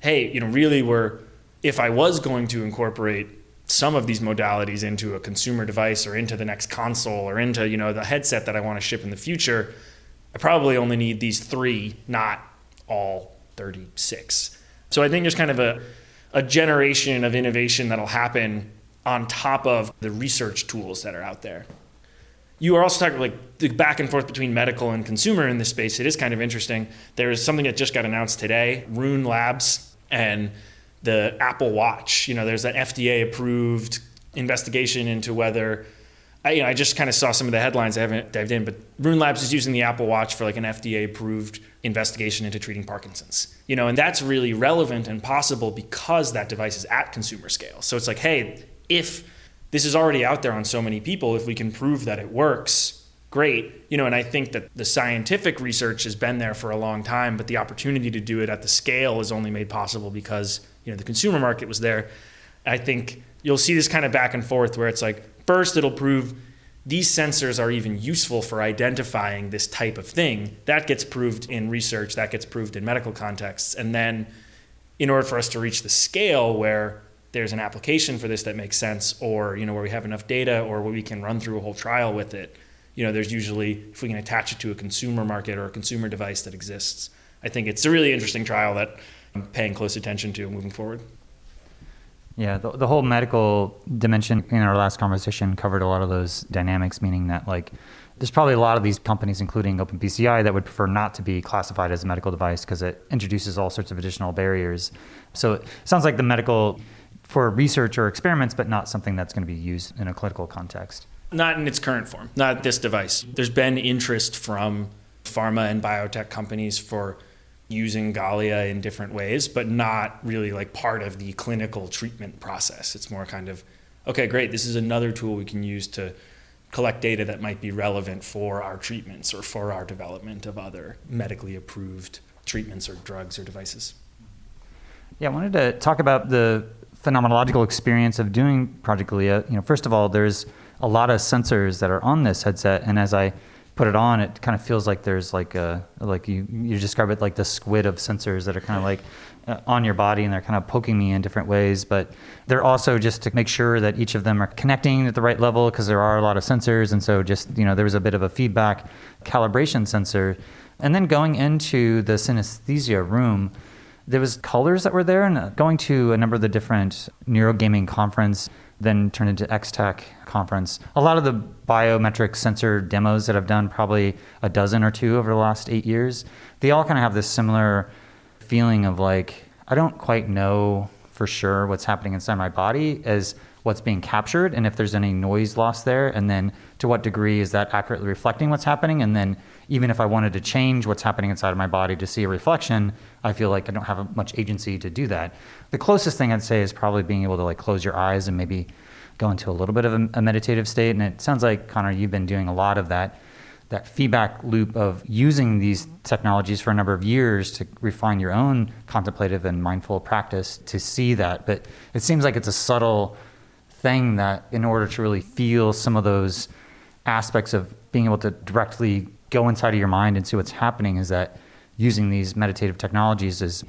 hey, 0.00 0.32
you 0.32 0.40
know, 0.40 0.46
really, 0.46 0.82
we're, 0.82 1.18
if 1.62 1.80
I 1.80 1.90
was 1.90 2.20
going 2.20 2.46
to 2.48 2.62
incorporate 2.62 3.26
some 3.66 3.94
of 3.94 4.06
these 4.06 4.20
modalities 4.20 4.84
into 4.84 5.14
a 5.14 5.20
consumer 5.20 5.64
device 5.64 6.06
or 6.06 6.16
into 6.16 6.36
the 6.36 6.44
next 6.44 6.68
console 6.68 7.28
or 7.28 7.38
into, 7.38 7.68
you 7.68 7.76
know, 7.76 7.92
the 7.92 8.04
headset 8.04 8.46
that 8.46 8.56
I 8.56 8.60
want 8.60 8.80
to 8.80 8.80
ship 8.80 9.02
in 9.02 9.10
the 9.10 9.16
future, 9.16 9.74
I 10.36 10.38
probably 10.38 10.76
only 10.76 10.98
need 10.98 11.18
these 11.18 11.40
three, 11.40 11.96
not 12.06 12.46
all 12.88 13.32
36. 13.56 14.62
So 14.90 15.02
I 15.02 15.08
think 15.08 15.24
there's 15.24 15.34
kind 15.34 15.50
of 15.50 15.58
a, 15.58 15.80
a 16.34 16.42
generation 16.42 17.24
of 17.24 17.34
innovation 17.34 17.88
that'll 17.88 18.04
happen 18.04 18.70
on 19.06 19.28
top 19.28 19.66
of 19.66 19.90
the 20.00 20.10
research 20.10 20.66
tools 20.66 21.04
that 21.04 21.14
are 21.14 21.22
out 21.22 21.40
there. 21.40 21.64
You 22.58 22.76
are 22.76 22.82
also 22.82 23.06
talking 23.06 23.18
like 23.18 23.56
the 23.56 23.68
back 23.68 23.98
and 23.98 24.10
forth 24.10 24.26
between 24.26 24.52
medical 24.52 24.90
and 24.90 25.06
consumer 25.06 25.48
in 25.48 25.56
this 25.56 25.70
space. 25.70 26.00
It 26.00 26.06
is 26.06 26.16
kind 26.16 26.34
of 26.34 26.42
interesting. 26.42 26.86
There 27.14 27.30
is 27.30 27.42
something 27.42 27.64
that 27.64 27.78
just 27.78 27.94
got 27.94 28.04
announced 28.04 28.38
today, 28.38 28.84
Rune 28.90 29.24
Labs 29.24 29.96
and 30.10 30.50
the 31.02 31.34
Apple 31.40 31.70
Watch. 31.70 32.28
You 32.28 32.34
know, 32.34 32.44
there's 32.44 32.66
an 32.66 32.74
FDA 32.74 33.26
approved 33.26 34.00
investigation 34.34 35.08
into 35.08 35.32
whether 35.32 35.86
I, 36.46 36.52
you 36.52 36.62
know, 36.62 36.68
I 36.68 36.74
just 36.74 36.94
kind 36.94 37.10
of 37.10 37.16
saw 37.16 37.32
some 37.32 37.48
of 37.48 37.50
the 37.50 37.58
headlines. 37.58 37.98
I 37.98 38.02
haven't 38.02 38.30
dived 38.30 38.52
in, 38.52 38.64
but 38.64 38.76
Rune 39.00 39.18
Labs 39.18 39.42
is 39.42 39.52
using 39.52 39.72
the 39.72 39.82
Apple 39.82 40.06
Watch 40.06 40.36
for 40.36 40.44
like 40.44 40.56
an 40.56 40.62
FDA-approved 40.62 41.58
investigation 41.82 42.46
into 42.46 42.60
treating 42.60 42.84
Parkinson's. 42.84 43.52
You 43.66 43.74
know, 43.74 43.88
and 43.88 43.98
that's 43.98 44.22
really 44.22 44.52
relevant 44.52 45.08
and 45.08 45.20
possible 45.20 45.72
because 45.72 46.34
that 46.34 46.48
device 46.48 46.76
is 46.76 46.84
at 46.84 47.10
consumer 47.10 47.48
scale. 47.48 47.82
So 47.82 47.96
it's 47.96 48.06
like, 48.06 48.20
hey, 48.20 48.64
if 48.88 49.28
this 49.72 49.84
is 49.84 49.96
already 49.96 50.24
out 50.24 50.42
there 50.42 50.52
on 50.52 50.64
so 50.64 50.80
many 50.80 51.00
people, 51.00 51.34
if 51.34 51.48
we 51.48 51.54
can 51.56 51.72
prove 51.72 52.04
that 52.04 52.20
it 52.20 52.30
works, 52.30 53.04
great. 53.30 53.84
You 53.88 53.96
know, 53.96 54.06
and 54.06 54.14
I 54.14 54.22
think 54.22 54.52
that 54.52 54.72
the 54.76 54.84
scientific 54.84 55.58
research 55.58 56.04
has 56.04 56.14
been 56.14 56.38
there 56.38 56.54
for 56.54 56.70
a 56.70 56.76
long 56.76 57.02
time, 57.02 57.36
but 57.36 57.48
the 57.48 57.56
opportunity 57.56 58.08
to 58.12 58.20
do 58.20 58.38
it 58.38 58.48
at 58.48 58.62
the 58.62 58.68
scale 58.68 59.18
is 59.18 59.32
only 59.32 59.50
made 59.50 59.68
possible 59.68 60.10
because 60.10 60.60
you 60.84 60.92
know 60.92 60.96
the 60.96 61.02
consumer 61.02 61.40
market 61.40 61.66
was 61.66 61.80
there. 61.80 62.08
I 62.64 62.78
think 62.78 63.24
you'll 63.42 63.58
see 63.58 63.74
this 63.74 63.88
kind 63.88 64.04
of 64.04 64.12
back 64.12 64.32
and 64.32 64.44
forth 64.44 64.78
where 64.78 64.86
it's 64.86 65.02
like 65.02 65.24
First, 65.46 65.76
it'll 65.76 65.90
prove 65.90 66.34
these 66.84 67.10
sensors 67.10 67.62
are 67.62 67.70
even 67.70 68.00
useful 68.00 68.42
for 68.42 68.62
identifying 68.62 69.50
this 69.50 69.66
type 69.66 69.98
of 69.98 70.06
thing. 70.06 70.56
That 70.66 70.86
gets 70.86 71.04
proved 71.04 71.50
in 71.50 71.68
research, 71.68 72.14
that 72.14 72.30
gets 72.30 72.44
proved 72.44 72.76
in 72.76 72.84
medical 72.84 73.12
contexts. 73.12 73.74
And 73.74 73.94
then, 73.94 74.26
in 74.98 75.10
order 75.10 75.26
for 75.26 75.36
us 75.36 75.48
to 75.50 75.60
reach 75.60 75.82
the 75.82 75.88
scale 75.88 76.56
where 76.56 77.02
there's 77.32 77.52
an 77.52 77.60
application 77.60 78.18
for 78.18 78.28
this 78.28 78.44
that 78.44 78.56
makes 78.56 78.76
sense, 78.76 79.20
or 79.20 79.56
you 79.56 79.66
know, 79.66 79.74
where 79.74 79.82
we 79.82 79.90
have 79.90 80.04
enough 80.04 80.26
data, 80.26 80.62
or 80.62 80.80
where 80.80 80.92
we 80.92 81.02
can 81.02 81.22
run 81.22 81.40
through 81.40 81.58
a 81.58 81.60
whole 81.60 81.74
trial 81.74 82.12
with 82.12 82.34
it, 82.34 82.56
you 82.94 83.04
know, 83.04 83.12
there's 83.12 83.32
usually 83.32 83.84
if 83.90 84.02
we 84.02 84.08
can 84.08 84.16
attach 84.16 84.52
it 84.52 84.58
to 84.60 84.70
a 84.70 84.74
consumer 84.74 85.24
market 85.24 85.58
or 85.58 85.66
a 85.66 85.70
consumer 85.70 86.08
device 86.08 86.42
that 86.42 86.54
exists. 86.54 87.10
I 87.42 87.48
think 87.48 87.66
it's 87.66 87.84
a 87.84 87.90
really 87.90 88.12
interesting 88.12 88.44
trial 88.44 88.74
that 88.76 88.96
I'm 89.34 89.46
paying 89.48 89.74
close 89.74 89.96
attention 89.96 90.32
to 90.34 90.48
moving 90.48 90.70
forward. 90.70 91.00
Yeah, 92.36 92.58
the, 92.58 92.70
the 92.70 92.86
whole 92.86 93.02
medical 93.02 93.80
dimension 93.96 94.44
in 94.50 94.58
our 94.58 94.76
last 94.76 94.98
conversation 94.98 95.56
covered 95.56 95.80
a 95.80 95.86
lot 95.86 96.02
of 96.02 96.10
those 96.10 96.42
dynamics, 96.42 97.00
meaning 97.00 97.28
that 97.28 97.48
like 97.48 97.72
there's 98.18 98.30
probably 98.30 98.54
a 98.54 98.60
lot 98.60 98.76
of 98.76 98.82
these 98.82 98.98
companies, 98.98 99.40
including 99.40 99.78
OpenBCI, 99.78 100.44
that 100.44 100.52
would 100.52 100.64
prefer 100.64 100.86
not 100.86 101.14
to 101.14 101.22
be 101.22 101.40
classified 101.40 101.90
as 101.90 102.04
a 102.04 102.06
medical 102.06 102.30
device 102.30 102.64
because 102.64 102.82
it 102.82 103.02
introduces 103.10 103.58
all 103.58 103.70
sorts 103.70 103.90
of 103.90 103.98
additional 103.98 104.32
barriers. 104.32 104.92
So 105.32 105.54
it 105.54 105.64
sounds 105.84 106.04
like 106.04 106.16
the 106.18 106.22
medical 106.22 106.80
for 107.22 107.50
research 107.50 107.98
or 107.98 108.06
experiments, 108.06 108.54
but 108.54 108.68
not 108.68 108.88
something 108.88 109.16
that's 109.16 109.32
going 109.32 109.42
to 109.42 109.52
be 109.52 109.58
used 109.58 109.98
in 109.98 110.08
a 110.08 110.14
clinical 110.14 110.46
context. 110.46 111.06
Not 111.32 111.58
in 111.58 111.66
its 111.66 111.78
current 111.78 112.08
form, 112.08 112.30
not 112.36 112.62
this 112.62 112.78
device. 112.78 113.26
There's 113.34 113.50
been 113.50 113.78
interest 113.78 114.36
from 114.36 114.90
pharma 115.24 115.70
and 115.70 115.82
biotech 115.82 116.30
companies 116.30 116.78
for 116.78 117.18
using 117.68 118.12
Galea 118.12 118.70
in 118.70 118.80
different 118.80 119.12
ways, 119.12 119.48
but 119.48 119.68
not 119.68 120.18
really 120.22 120.52
like 120.52 120.72
part 120.72 121.02
of 121.02 121.18
the 121.18 121.32
clinical 121.32 121.88
treatment 121.88 122.38
process. 122.38 122.94
It's 122.94 123.10
more 123.10 123.26
kind 123.26 123.48
of, 123.48 123.64
okay, 124.06 124.26
great, 124.26 124.52
this 124.52 124.64
is 124.64 124.76
another 124.76 125.10
tool 125.10 125.34
we 125.34 125.44
can 125.44 125.62
use 125.62 125.86
to 125.88 126.14
collect 126.70 127.00
data 127.00 127.24
that 127.24 127.40
might 127.40 127.60
be 127.60 127.70
relevant 127.70 128.22
for 128.22 128.62
our 128.62 128.76
treatments 128.76 129.32
or 129.34 129.42
for 129.42 129.72
our 129.72 129.84
development 129.84 130.46
of 130.46 130.58
other 130.58 130.96
medically 131.08 131.56
approved 131.56 132.20
treatments 132.44 132.88
or 132.88 132.94
drugs 132.96 133.38
or 133.38 133.44
devices. 133.44 133.94
Yeah, 135.18 135.28
I 135.28 135.32
wanted 135.32 135.52
to 135.54 135.72
talk 135.72 135.98
about 135.98 136.28
the 136.28 136.66
phenomenological 137.02 137.64
experience 137.64 138.18
of 138.18 138.32
doing 138.32 138.68
Project 138.82 139.10
Galea. 139.10 139.48
You 139.48 139.56
know, 139.56 139.62
first 139.62 139.86
of 139.86 139.92
all, 139.92 140.08
there's 140.08 140.46
a 140.80 140.88
lot 140.88 141.08
of 141.08 141.20
sensors 141.20 141.80
that 141.80 141.90
are 141.90 142.02
on 142.04 142.22
this 142.22 142.42
headset, 142.42 142.82
and 142.82 142.98
as 142.98 143.14
I 143.14 143.32
put 143.76 143.86
it 143.86 143.94
on, 143.94 144.20
it 144.20 144.40
kind 144.40 144.54
of 144.54 144.64
feels 144.64 144.86
like 144.86 145.02
there's 145.02 145.32
like 145.34 145.54
a 145.54 145.86
like 146.00 146.26
you 146.26 146.46
you 146.50 146.78
describe 146.78 147.10
it 147.10 147.20
like 147.20 147.34
the 147.34 147.44
squid 147.44 147.84
of 147.84 147.96
sensors 147.96 148.46
that 148.46 148.56
are 148.56 148.60
kind 148.60 148.78
of 148.78 148.84
like 148.84 149.00
uh, 149.46 149.60
on 149.66 149.84
your 149.84 149.92
body 149.94 150.24
and 150.24 150.32
they're 150.32 150.40
kind 150.40 150.56
of 150.56 150.66
poking 150.66 150.98
me 150.98 151.12
in 151.12 151.20
different 151.20 151.46
ways. 151.46 151.84
But 151.84 152.10
they're 152.46 152.64
also 152.64 152.98
just 152.98 153.22
to 153.22 153.34
make 153.34 153.48
sure 153.48 153.78
that 153.78 153.98
each 153.98 154.14
of 154.14 154.24
them 154.24 154.42
are 154.42 154.46
connecting 154.48 155.06
at 155.06 155.14
the 155.14 155.20
right 155.20 155.38
level 155.38 155.70
because 155.70 155.86
there 155.86 156.00
are 156.00 156.18
a 156.18 156.22
lot 156.22 156.38
of 156.38 156.42
sensors, 156.42 156.92
and 156.92 157.02
so 157.02 157.22
just 157.22 157.56
you 157.56 157.64
know 157.64 157.74
there 157.74 157.84
was 157.84 157.94
a 157.94 158.00
bit 158.00 158.14
of 158.14 158.22
a 158.22 158.30
feedback 158.30 158.88
calibration 159.24 159.86
sensor, 159.86 160.38
and 160.80 160.94
then 160.94 161.04
going 161.04 161.36
into 161.36 162.02
the 162.02 162.14
synesthesia 162.14 163.08
room. 163.08 163.52
There 164.08 164.20
was 164.20 164.36
colors 164.36 164.84
that 164.84 164.92
were 164.92 165.02
there, 165.02 165.24
and 165.24 165.54
going 165.56 165.78
to 165.78 166.12
a 166.12 166.16
number 166.16 166.36
of 166.36 166.40
the 166.40 166.48
different 166.48 167.08
neurogaming 167.28 167.88
conference 167.88 168.48
then 168.80 169.10
turned 169.10 169.30
into 169.30 169.52
X-Tech 169.52 170.04
conference. 170.26 170.80
A 170.94 171.00
lot 171.00 171.16
of 171.16 171.24
the 171.24 171.32
biometric 171.66 172.36
sensor 172.36 172.80
demos 172.80 173.26
that 173.26 173.36
I've 173.36 173.46
done, 173.46 173.68
probably 173.68 174.16
a 174.42 174.48
dozen 174.48 174.82
or 174.84 174.90
two 174.90 175.16
over 175.16 175.30
the 175.30 175.36
last 175.36 175.70
eight 175.70 175.86
years, 175.86 176.24
they 176.60 176.70
all 176.70 176.84
kind 176.84 176.98
of 176.98 177.02
have 177.02 177.14
this 177.14 177.26
similar 177.26 177.90
feeling 178.38 178.84
of 178.84 178.98
like, 178.98 179.44
I 179.66 179.74
don't 179.74 179.96
quite 179.96 180.28
know 180.28 180.90
for 181.10 181.26
sure 181.26 181.66
what's 181.66 181.84
happening 181.84 182.12
inside 182.12 182.34
my 182.34 182.50
body 182.50 183.00
as 183.04 183.34
what's 183.66 183.80
being 183.80 184.00
captured 184.00 184.54
and 184.54 184.64
if 184.64 184.76
there's 184.76 184.94
any 184.94 185.12
noise 185.12 185.56
loss 185.56 185.82
there 185.82 186.06
and 186.06 186.30
then 186.30 186.52
to 186.78 186.86
what 186.86 187.02
degree 187.02 187.40
is 187.40 187.50
that 187.50 187.74
accurately 187.74 188.06
reflecting 188.06 188.48
what's 188.48 188.62
happening 188.62 189.02
and 189.02 189.16
then 189.16 189.36
even 189.68 189.90
if 189.90 189.98
i 189.98 190.06
wanted 190.06 190.32
to 190.32 190.40
change 190.40 190.86
what's 190.86 191.02
happening 191.02 191.30
inside 191.30 191.50
of 191.50 191.56
my 191.56 191.66
body 191.66 191.96
to 191.96 192.06
see 192.06 192.22
a 192.22 192.28
reflection 192.28 192.92
i 193.24 193.32
feel 193.32 193.50
like 193.50 193.68
i 193.68 193.72
don't 193.72 193.82
have 193.82 194.14
much 194.14 194.38
agency 194.38 194.78
to 194.78 194.88
do 194.88 195.08
that 195.08 195.34
the 195.72 195.78
closest 195.78 196.16
thing 196.16 196.32
i'd 196.32 196.40
say 196.40 196.62
is 196.62 196.72
probably 196.72 197.02
being 197.02 197.24
able 197.24 197.36
to 197.36 197.42
like 197.42 197.58
close 197.58 197.84
your 197.84 197.96
eyes 197.96 198.28
and 198.28 198.36
maybe 198.36 198.68
go 199.18 199.32
into 199.32 199.50
a 199.50 199.52
little 199.52 199.74
bit 199.74 199.84
of 199.84 199.92
a, 199.92 200.08
a 200.14 200.22
meditative 200.22 200.68
state 200.68 200.90
and 200.90 201.02
it 201.02 201.20
sounds 201.20 201.42
like 201.42 201.66
connor 201.66 201.90
you've 201.90 202.12
been 202.12 202.24
doing 202.24 202.46
a 202.46 202.54
lot 202.54 202.78
of 202.78 202.88
that 202.88 203.18
that 203.68 203.88
feedback 203.88 204.44
loop 204.44 204.76
of 204.76 205.02
using 205.08 205.58
these 205.58 205.88
technologies 206.04 206.60
for 206.60 206.70
a 206.70 206.74
number 206.74 206.92
of 206.92 207.02
years 207.02 207.50
to 207.50 207.66
refine 207.80 208.20
your 208.20 208.32
own 208.32 208.72
contemplative 208.86 209.44
and 209.44 209.60
mindful 209.60 209.98
practice 209.98 210.58
to 210.58 210.78
see 210.78 211.14
that. 211.14 211.46
But 211.46 211.66
it 211.92 212.00
seems 212.00 212.22
like 212.22 212.36
it's 212.36 212.46
a 212.46 212.52
subtle 212.52 213.16
thing 213.80 214.16
that, 214.16 214.46
in 214.52 214.64
order 214.64 214.86
to 214.86 215.02
really 215.02 215.20
feel 215.20 215.72
some 215.72 215.96
of 215.96 216.04
those 216.04 216.48
aspects 217.04 217.54
of 217.54 217.74
being 217.92 218.06
able 218.06 218.18
to 218.18 218.30
directly 218.30 219.08
go 219.30 219.48
inside 219.48 219.74
of 219.74 219.78
your 219.78 219.88
mind 219.88 220.16
and 220.16 220.26
see 220.26 220.36
what's 220.36 220.52
happening, 220.52 220.96
is 220.96 221.08
that 221.08 221.36
using 221.76 222.10
these 222.10 222.34
meditative 222.36 222.78
technologies 222.78 223.42
is 223.42 223.64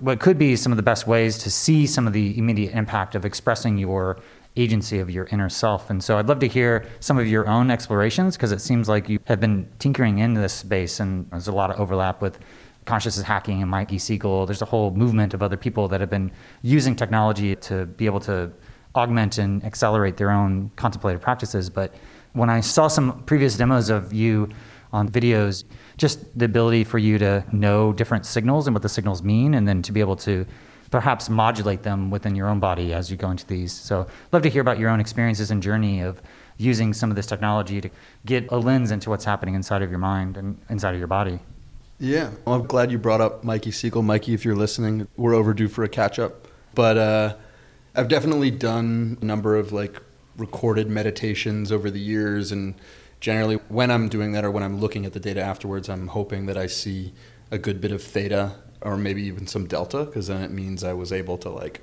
what 0.00 0.18
could 0.20 0.38
be 0.38 0.56
some 0.56 0.72
of 0.72 0.76
the 0.76 0.82
best 0.82 1.06
ways 1.06 1.38
to 1.38 1.50
see 1.50 1.86
some 1.86 2.06
of 2.06 2.12
the 2.12 2.36
immediate 2.36 2.72
impact 2.74 3.14
of 3.14 3.24
expressing 3.24 3.78
your 3.78 4.18
agency 4.56 4.98
of 5.00 5.10
your 5.10 5.26
inner 5.26 5.48
self. 5.48 5.90
And 5.90 6.02
so 6.02 6.16
I'd 6.16 6.28
love 6.28 6.38
to 6.40 6.48
hear 6.48 6.86
some 7.00 7.18
of 7.18 7.26
your 7.26 7.48
own 7.48 7.70
explorations 7.70 8.36
because 8.36 8.52
it 8.52 8.60
seems 8.60 8.88
like 8.88 9.08
you 9.08 9.18
have 9.24 9.40
been 9.40 9.68
tinkering 9.78 10.18
in 10.18 10.34
this 10.34 10.52
space 10.52 11.00
and 11.00 11.28
there's 11.30 11.48
a 11.48 11.52
lot 11.52 11.70
of 11.70 11.80
overlap 11.80 12.22
with 12.22 12.38
consciousness 12.84 13.26
hacking 13.26 13.62
and 13.62 13.70
Mike 13.70 13.92
E. 13.92 13.98
Siegel. 13.98 14.46
There's 14.46 14.62
a 14.62 14.66
whole 14.66 14.90
movement 14.90 15.34
of 15.34 15.42
other 15.42 15.56
people 15.56 15.88
that 15.88 16.00
have 16.00 16.10
been 16.10 16.30
using 16.62 16.94
technology 16.94 17.56
to 17.56 17.86
be 17.86 18.06
able 18.06 18.20
to 18.20 18.52
augment 18.94 19.38
and 19.38 19.64
accelerate 19.64 20.16
their 20.16 20.30
own 20.30 20.70
contemplative 20.76 21.20
practices. 21.20 21.70
But 21.70 21.94
when 22.32 22.50
I 22.50 22.60
saw 22.60 22.88
some 22.88 23.22
previous 23.24 23.56
demos 23.56 23.90
of 23.90 24.12
you 24.12 24.48
on 24.92 25.08
videos, 25.08 25.64
just 25.96 26.38
the 26.38 26.44
ability 26.44 26.84
for 26.84 26.98
you 26.98 27.18
to 27.18 27.44
know 27.52 27.92
different 27.92 28.26
signals 28.26 28.66
and 28.66 28.74
what 28.74 28.82
the 28.82 28.88
signals 28.88 29.22
mean, 29.22 29.54
and 29.54 29.66
then 29.66 29.82
to 29.82 29.92
be 29.92 30.00
able 30.00 30.16
to 30.16 30.46
perhaps 30.90 31.28
modulate 31.28 31.82
them 31.82 32.10
within 32.10 32.36
your 32.36 32.48
own 32.48 32.60
body 32.60 32.92
as 32.92 33.10
you 33.10 33.16
go 33.16 33.30
into 33.30 33.44
these. 33.46 33.72
So, 33.72 34.06
love 34.30 34.42
to 34.42 34.48
hear 34.48 34.60
about 34.60 34.78
your 34.78 34.90
own 34.90 35.00
experiences 35.00 35.50
and 35.50 35.60
journey 35.60 36.00
of 36.00 36.22
using 36.56 36.92
some 36.92 37.10
of 37.10 37.16
this 37.16 37.26
technology 37.26 37.80
to 37.80 37.90
get 38.24 38.50
a 38.52 38.56
lens 38.56 38.92
into 38.92 39.10
what's 39.10 39.24
happening 39.24 39.54
inside 39.54 39.82
of 39.82 39.90
your 39.90 39.98
mind 39.98 40.36
and 40.36 40.60
inside 40.70 40.92
of 40.94 40.98
your 40.98 41.08
body. 41.08 41.40
Yeah, 41.98 42.30
well, 42.44 42.56
I'm 42.56 42.66
glad 42.66 42.92
you 42.92 42.98
brought 42.98 43.20
up 43.20 43.44
Mikey 43.44 43.70
Siegel. 43.70 44.02
Mikey, 44.02 44.34
if 44.34 44.44
you're 44.44 44.56
listening, 44.56 45.08
we're 45.16 45.34
overdue 45.34 45.68
for 45.68 45.84
a 45.84 45.88
catch 45.88 46.18
up. 46.18 46.46
But 46.74 46.98
uh, 46.98 47.36
I've 47.94 48.08
definitely 48.08 48.50
done 48.50 49.18
a 49.20 49.24
number 49.24 49.56
of 49.56 49.72
like 49.72 50.00
recorded 50.36 50.88
meditations 50.88 51.70
over 51.70 51.90
the 51.90 52.00
years, 52.00 52.50
and 52.50 52.74
generally 53.20 53.56
when 53.68 53.90
I'm 53.90 54.08
doing 54.08 54.32
that 54.32 54.44
or 54.44 54.50
when 54.50 54.62
I'm 54.62 54.80
looking 54.80 55.06
at 55.06 55.12
the 55.12 55.20
data 55.20 55.40
afterwards, 55.40 55.88
I'm 55.88 56.08
hoping 56.08 56.46
that 56.46 56.56
I 56.56 56.66
see 56.66 57.12
a 57.50 57.58
good 57.58 57.80
bit 57.80 57.92
of 57.92 58.02
theta 58.02 58.56
or 58.80 58.96
maybe 58.96 59.22
even 59.22 59.46
some 59.46 59.66
delta, 59.66 60.04
because 60.04 60.26
then 60.26 60.42
it 60.42 60.50
means 60.50 60.84
I 60.84 60.92
was 60.92 61.12
able 61.12 61.38
to 61.38 61.48
like 61.48 61.80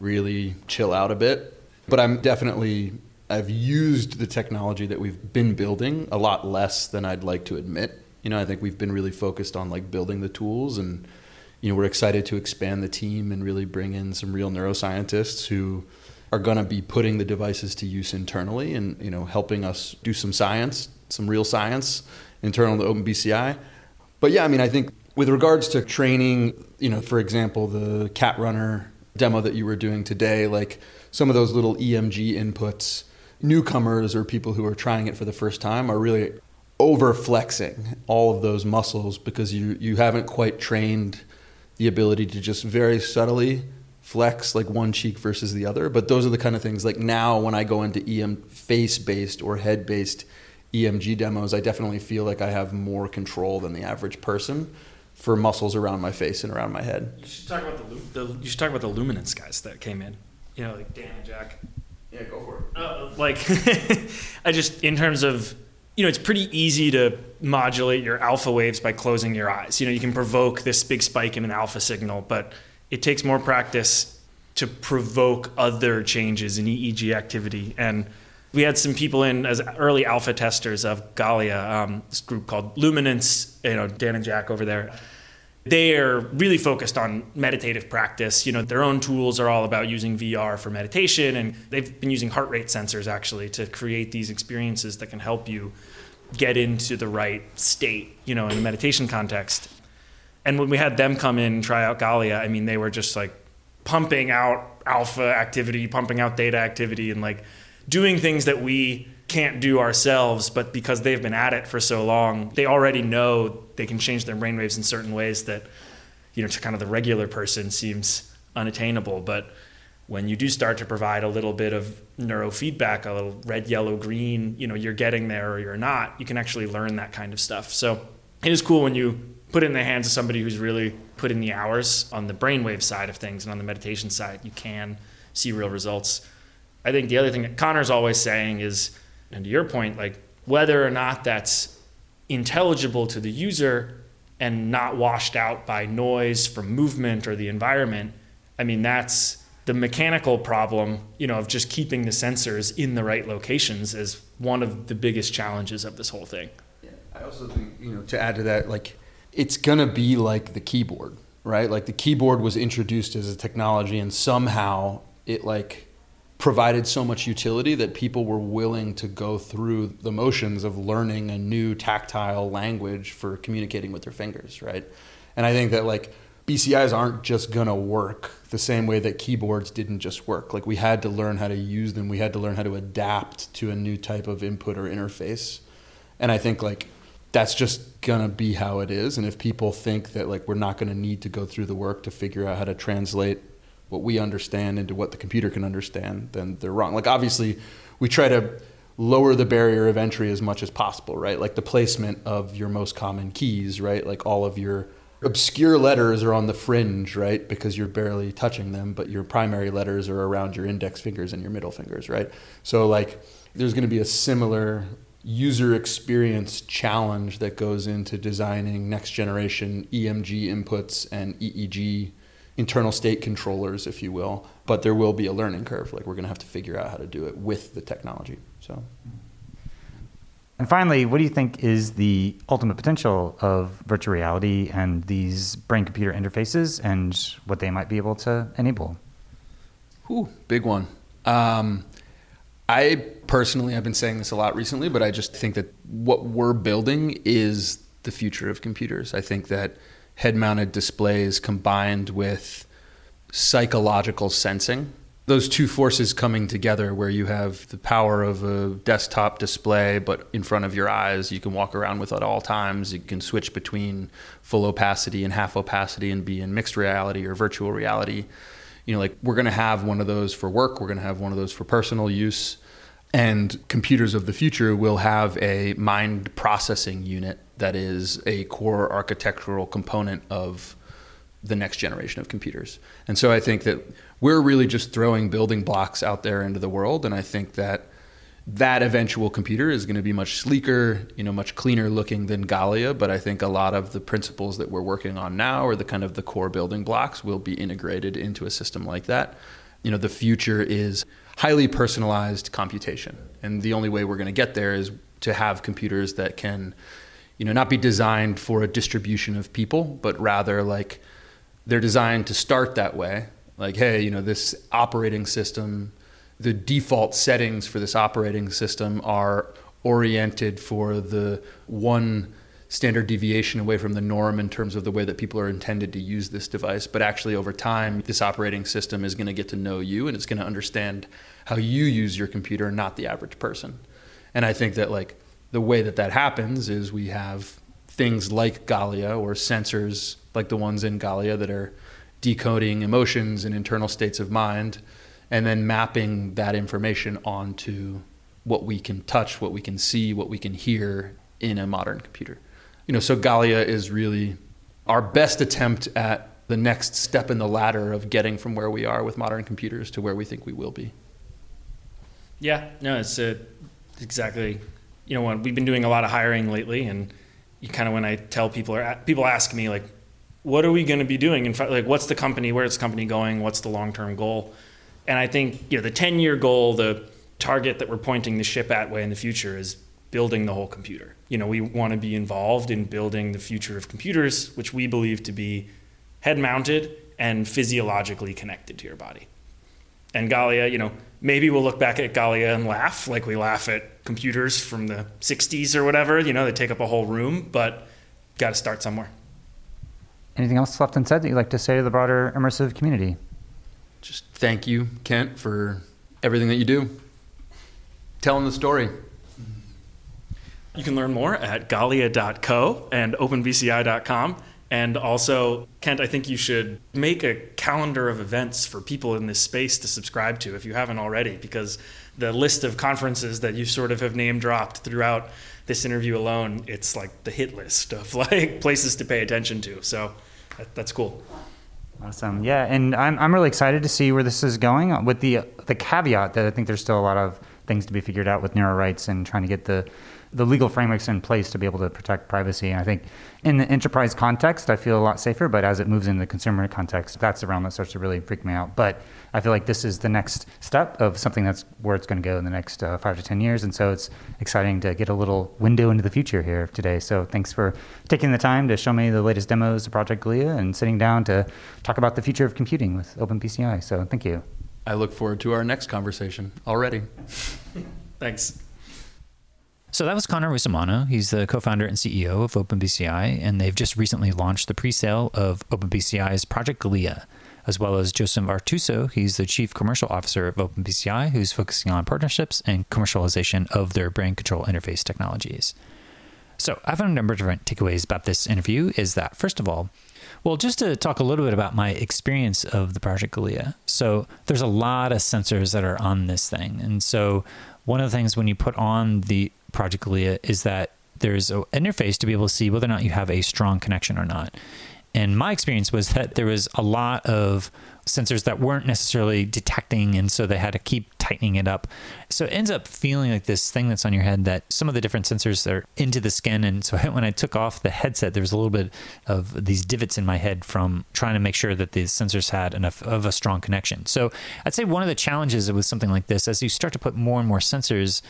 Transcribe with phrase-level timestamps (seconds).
[0.00, 1.60] really chill out a bit.
[1.88, 2.94] But I'm definitely
[3.28, 7.56] I've used the technology that we've been building a lot less than I'd like to
[7.56, 7.98] admit.
[8.22, 11.06] You know, I think we've been really focused on like building the tools and
[11.62, 15.46] you know, we're excited to expand the team and really bring in some real neuroscientists
[15.46, 15.84] who
[16.32, 19.94] are going to be putting the devices to use internally and, you know, helping us
[20.02, 22.02] do some science, some real science
[22.42, 23.56] internal to OpenBCI.
[24.18, 28.08] But yeah, I mean, I think with regards to training, you know, for example, the
[28.08, 30.80] cat runner demo that you were doing today, like
[31.12, 33.04] some of those little EMG inputs,
[33.40, 36.32] newcomers or people who are trying it for the first time are really
[36.80, 41.20] over flexing all of those muscles because you, you haven't quite trained
[41.82, 43.60] the ability to just very subtly
[44.02, 45.88] flex like one cheek versus the other.
[45.88, 48.98] But those are the kind of things like now when I go into EM face
[48.98, 50.24] based or head based
[50.72, 54.72] EMG demos, I definitely feel like I have more control than the average person
[55.14, 57.14] for muscles around my face and around my head.
[57.18, 60.02] You should talk about the, the you should talk about the luminance guys that came
[60.02, 60.16] in.
[60.54, 61.58] You know, like Dan and Jack.
[62.12, 62.64] Yeah, go for it.
[62.76, 63.38] Uh, like,
[64.44, 65.52] I just in terms of
[65.96, 69.80] you know, it's pretty easy to modulate your alpha waves by closing your eyes.
[69.80, 72.52] You know, you can provoke this big spike in an alpha signal, but
[72.90, 74.20] it takes more practice
[74.54, 77.74] to provoke other changes in EEG activity.
[77.76, 78.06] And
[78.52, 82.76] we had some people in as early alpha testers of Galea, um, this group called
[82.76, 84.98] Luminance, you know, Dan and Jack over there.
[85.64, 88.46] They are really focused on meditative practice.
[88.46, 92.10] You know, their own tools are all about using VR for meditation, and they've been
[92.10, 95.72] using heart rate sensors actually to create these experiences that can help you
[96.36, 99.68] get into the right state, you know, in a meditation context.
[100.44, 102.90] And when we had them come in and try out Galea, I mean, they were
[102.90, 103.32] just like
[103.84, 107.44] pumping out alpha activity, pumping out theta activity, and like
[107.88, 112.04] doing things that we can't do ourselves, but because they've been at it for so
[112.04, 115.62] long, they already know they can change their brainwaves in certain ways that,
[116.34, 119.22] you know, to kind of the regular person seems unattainable.
[119.22, 119.50] But
[120.06, 123.96] when you do start to provide a little bit of neurofeedback, a little red, yellow,
[123.96, 127.32] green, you know, you're getting there or you're not, you can actually learn that kind
[127.32, 127.72] of stuff.
[127.72, 128.06] So
[128.44, 129.18] it is cool when you
[129.50, 132.34] put it in the hands of somebody who's really put in the hours on the
[132.34, 134.98] brainwave side of things and on the meditation side, you can
[135.32, 136.28] see real results.
[136.84, 138.98] I think the other thing that Connor's always saying is
[139.32, 141.78] and to your point, like whether or not that's
[142.28, 144.02] intelligible to the user
[144.40, 148.12] and not washed out by noise from movement or the environment,
[148.58, 153.04] I mean, that's the mechanical problem, you know, of just keeping the sensors in the
[153.04, 156.50] right locations is one of the biggest challenges of this whole thing.
[156.82, 158.98] Yeah, I also think, you know, to add to that, like
[159.32, 161.70] it's gonna be like the keyboard, right?
[161.70, 165.91] Like the keyboard was introduced as a technology and somehow it like
[166.42, 171.30] provided so much utility that people were willing to go through the motions of learning
[171.30, 174.84] a new tactile language for communicating with their fingers, right?
[175.36, 176.12] And I think that like
[176.48, 180.52] BCIs aren't just gonna work the same way that keyboards didn't just work.
[180.52, 182.08] Like we had to learn how to use them.
[182.08, 185.60] We had to learn how to adapt to a new type of input or interface.
[186.18, 186.88] And I think like
[187.30, 189.16] that's just gonna be how it is.
[189.16, 192.02] And if people think that like we're not gonna need to go through the work
[192.02, 193.38] to figure out how to translate
[193.92, 196.94] what we understand into what the computer can understand, then they're wrong.
[196.94, 197.58] Like obviously,
[198.00, 198.60] we try to
[198.96, 201.38] lower the barrier of entry as much as possible, right?
[201.38, 204.06] Like the placement of your most common keys, right?
[204.06, 204.88] Like all of your
[205.22, 207.48] obscure letters are on the fringe, right?
[207.48, 211.42] Because you're barely touching them, but your primary letters are around your index fingers and
[211.42, 212.30] your middle fingers, right?
[212.62, 213.22] So like
[213.54, 214.86] there's going to be a similar
[215.22, 222.12] user experience challenge that goes into designing next generation EMG inputs and EEG
[222.56, 224.46] internal state controllers, if you will.
[224.66, 225.92] But there will be a learning curve.
[225.92, 228.38] Like we're going to have to figure out how to do it with the technology.
[228.60, 228.82] So.
[230.58, 235.56] And finally, what do you think is the ultimate potential of virtual reality and these
[235.56, 238.96] brain computer interfaces and what they might be able to enable?
[240.10, 240.86] Ooh, big one.
[241.24, 241.84] Um,
[242.68, 246.26] I personally have been saying this a lot recently, but I just think that what
[246.26, 249.14] we're building is the future of computers.
[249.14, 249.76] I think that
[250.16, 252.66] head mounted displays combined with
[253.32, 254.92] psychological sensing.
[255.26, 260.28] Those two forces coming together where you have the power of a desktop display but
[260.32, 262.92] in front of your eyes you can walk around with at all times.
[262.92, 264.10] You can switch between
[264.42, 268.26] full opacity and half opacity and be in mixed reality or virtual reality.
[268.84, 271.04] You know like we're going to have one of those for work we're going to
[271.04, 272.58] have one of those for personal use
[273.12, 278.90] and computers of the future will have a mind processing unit that is a core
[278.92, 280.76] architectural component of
[281.44, 282.78] the next generation of computers.
[283.08, 283.80] And so I think that
[284.20, 287.04] we're really just throwing building blocks out there into the world.
[287.04, 287.88] And I think that
[288.46, 292.46] that eventual computer is going to be much sleeker, you know, much cleaner looking than
[292.46, 292.96] Galea.
[292.96, 295.84] But I think a lot of the principles that we're working on now, or the
[295.84, 299.36] kind of the core building blocks, will be integrated into a system like that.
[299.82, 301.04] You know, the future is
[301.38, 305.62] highly personalized computation, and the only way we're going to get there is to have
[305.62, 306.74] computers that can,
[307.38, 311.00] you know, not be designed for a distribution of people, but rather like
[311.66, 313.26] they're designed to start that way.
[313.56, 315.92] Like, hey, you know, this operating system,
[316.40, 319.54] the default settings for this operating system are
[319.84, 322.32] oriented for the one
[322.72, 325.92] standard deviation away from the norm in terms of the way that people are intended
[325.92, 326.86] to use this device.
[326.86, 330.16] But actually, over time, this operating system is going to get to know you and
[330.16, 331.06] it's going to understand
[331.44, 333.78] how you use your computer, not the average person.
[334.32, 335.20] And I think that, like,
[335.50, 340.56] the way that that happens is we have things like Galea or sensors like the
[340.56, 341.74] ones in Galea that are
[342.22, 344.80] decoding emotions and internal states of mind,
[345.30, 348.00] and then mapping that information onto
[348.44, 352.00] what we can touch, what we can see, what we can hear in a modern
[352.00, 352.38] computer.
[352.86, 354.36] You know, so Galea is really
[354.86, 358.84] our best attempt at the next step in the ladder of getting from where we
[358.84, 360.92] are with modern computers to where we think we will be.
[362.40, 363.36] Yeah, no, it's uh,
[364.00, 364.60] exactly.
[365.06, 367.12] You know, we've been doing a lot of hiring lately, and
[367.60, 369.84] you kind of when I tell people or people ask me like,
[370.42, 372.80] what are we going to be doing in fact like what's the company where's the
[372.80, 374.52] company going what's the long-term goal
[375.06, 377.08] and i think you know the 10 year goal the
[377.38, 379.76] target that we're pointing the ship at way in the future is
[380.12, 383.76] building the whole computer you know we want to be involved in building the future
[383.76, 385.68] of computers which we believe to be
[386.20, 389.26] head mounted and physiologically connected to your body
[390.14, 393.68] and galea you know maybe we'll look back at galea and laugh like we laugh
[393.68, 397.48] at computers from the 60s or whatever you know they take up a whole room
[397.50, 397.88] but
[398.38, 399.10] got to start somewhere
[400.36, 403.16] Anything else left unsaid that you'd like to say to the broader immersive community?
[404.00, 405.82] Just thank you, Kent, for
[406.22, 406.88] everything that you do.
[408.20, 408.88] Telling the story.
[410.74, 414.36] You can learn more at galea.co and openbci.com.
[414.70, 419.26] And also, Kent, I think you should make a calendar of events for people in
[419.26, 421.76] this space to subscribe to if you haven't already, because
[422.16, 425.28] the list of conferences that you sort of have name dropped throughout
[425.66, 429.82] this interview alone, it's like the hit list of like places to pay attention to.
[429.82, 430.14] So
[430.56, 431.22] that, that's cool.
[432.02, 432.42] Awesome.
[432.42, 435.04] Yeah, and I'm I'm really excited to see where this is going.
[435.04, 438.00] With the the caveat that I think there's still a lot of things to be
[438.00, 439.86] figured out with neuro rights and trying to get the
[440.32, 442.70] the legal frameworks in place to be able to protect privacy.
[442.70, 443.02] And I think
[443.44, 445.48] in the enterprise context, I feel a lot safer.
[445.48, 448.20] But as it moves into the consumer context, that's the realm that starts to really
[448.20, 448.74] freak me out.
[448.74, 449.02] But
[449.34, 452.26] I feel like this is the next step of something that's where it's going to
[452.26, 453.62] go in the next uh, five to 10 years.
[453.64, 454.10] And so it's
[454.40, 456.98] exciting to get a little window into the future here today.
[456.98, 457.74] So thanks for
[458.08, 461.24] taking the time to show me the latest demos of Project Galea and sitting down
[461.24, 461.46] to
[461.82, 463.82] talk about the future of computing with OpenBCI.
[463.82, 464.42] So thank you.
[464.86, 467.02] I look forward to our next conversation already.
[468.18, 468.62] Thanks.
[469.92, 471.06] So that was Connor Russomanno.
[471.06, 475.68] He's the co-founder and CEO of OpenBCI, and they've just recently launched the pre-sale of
[475.68, 477.26] OpenBCI's Project Galea,
[477.66, 479.12] as well as Joseph Artuso.
[479.12, 484.08] He's the chief commercial officer of OpenBCI, who's focusing on partnerships and commercialization of their
[484.08, 485.74] brain control interface technologies.
[486.56, 488.92] So I have a number of different takeaways about this interview.
[488.96, 489.90] Is that first of all,
[490.42, 493.74] well, just to talk a little bit about my experience of the Project Galea.
[493.84, 497.44] So there's a lot of sensors that are on this thing, and so
[497.84, 501.64] one of the things when you put on the Project Galea is that there's an
[501.72, 504.24] interface to be able to see whether or not you have a strong connection or
[504.24, 504.56] not.
[505.14, 507.70] And my experience was that there was a lot of
[508.06, 511.86] sensors that weren't necessarily detecting, and so they had to keep tightening it up.
[512.30, 514.94] So it ends up feeling like this thing that's on your head that some of
[514.94, 516.64] the different sensors are into the skin.
[516.64, 518.92] And so when I took off the headset, there was a little bit
[519.26, 522.74] of these divots in my head from trying to make sure that the sensors had
[522.74, 524.06] enough of a strong connection.
[524.06, 524.32] So
[524.64, 527.14] I'd say one of the challenges with something like this, as you start to put
[527.14, 528.22] more and more sensors,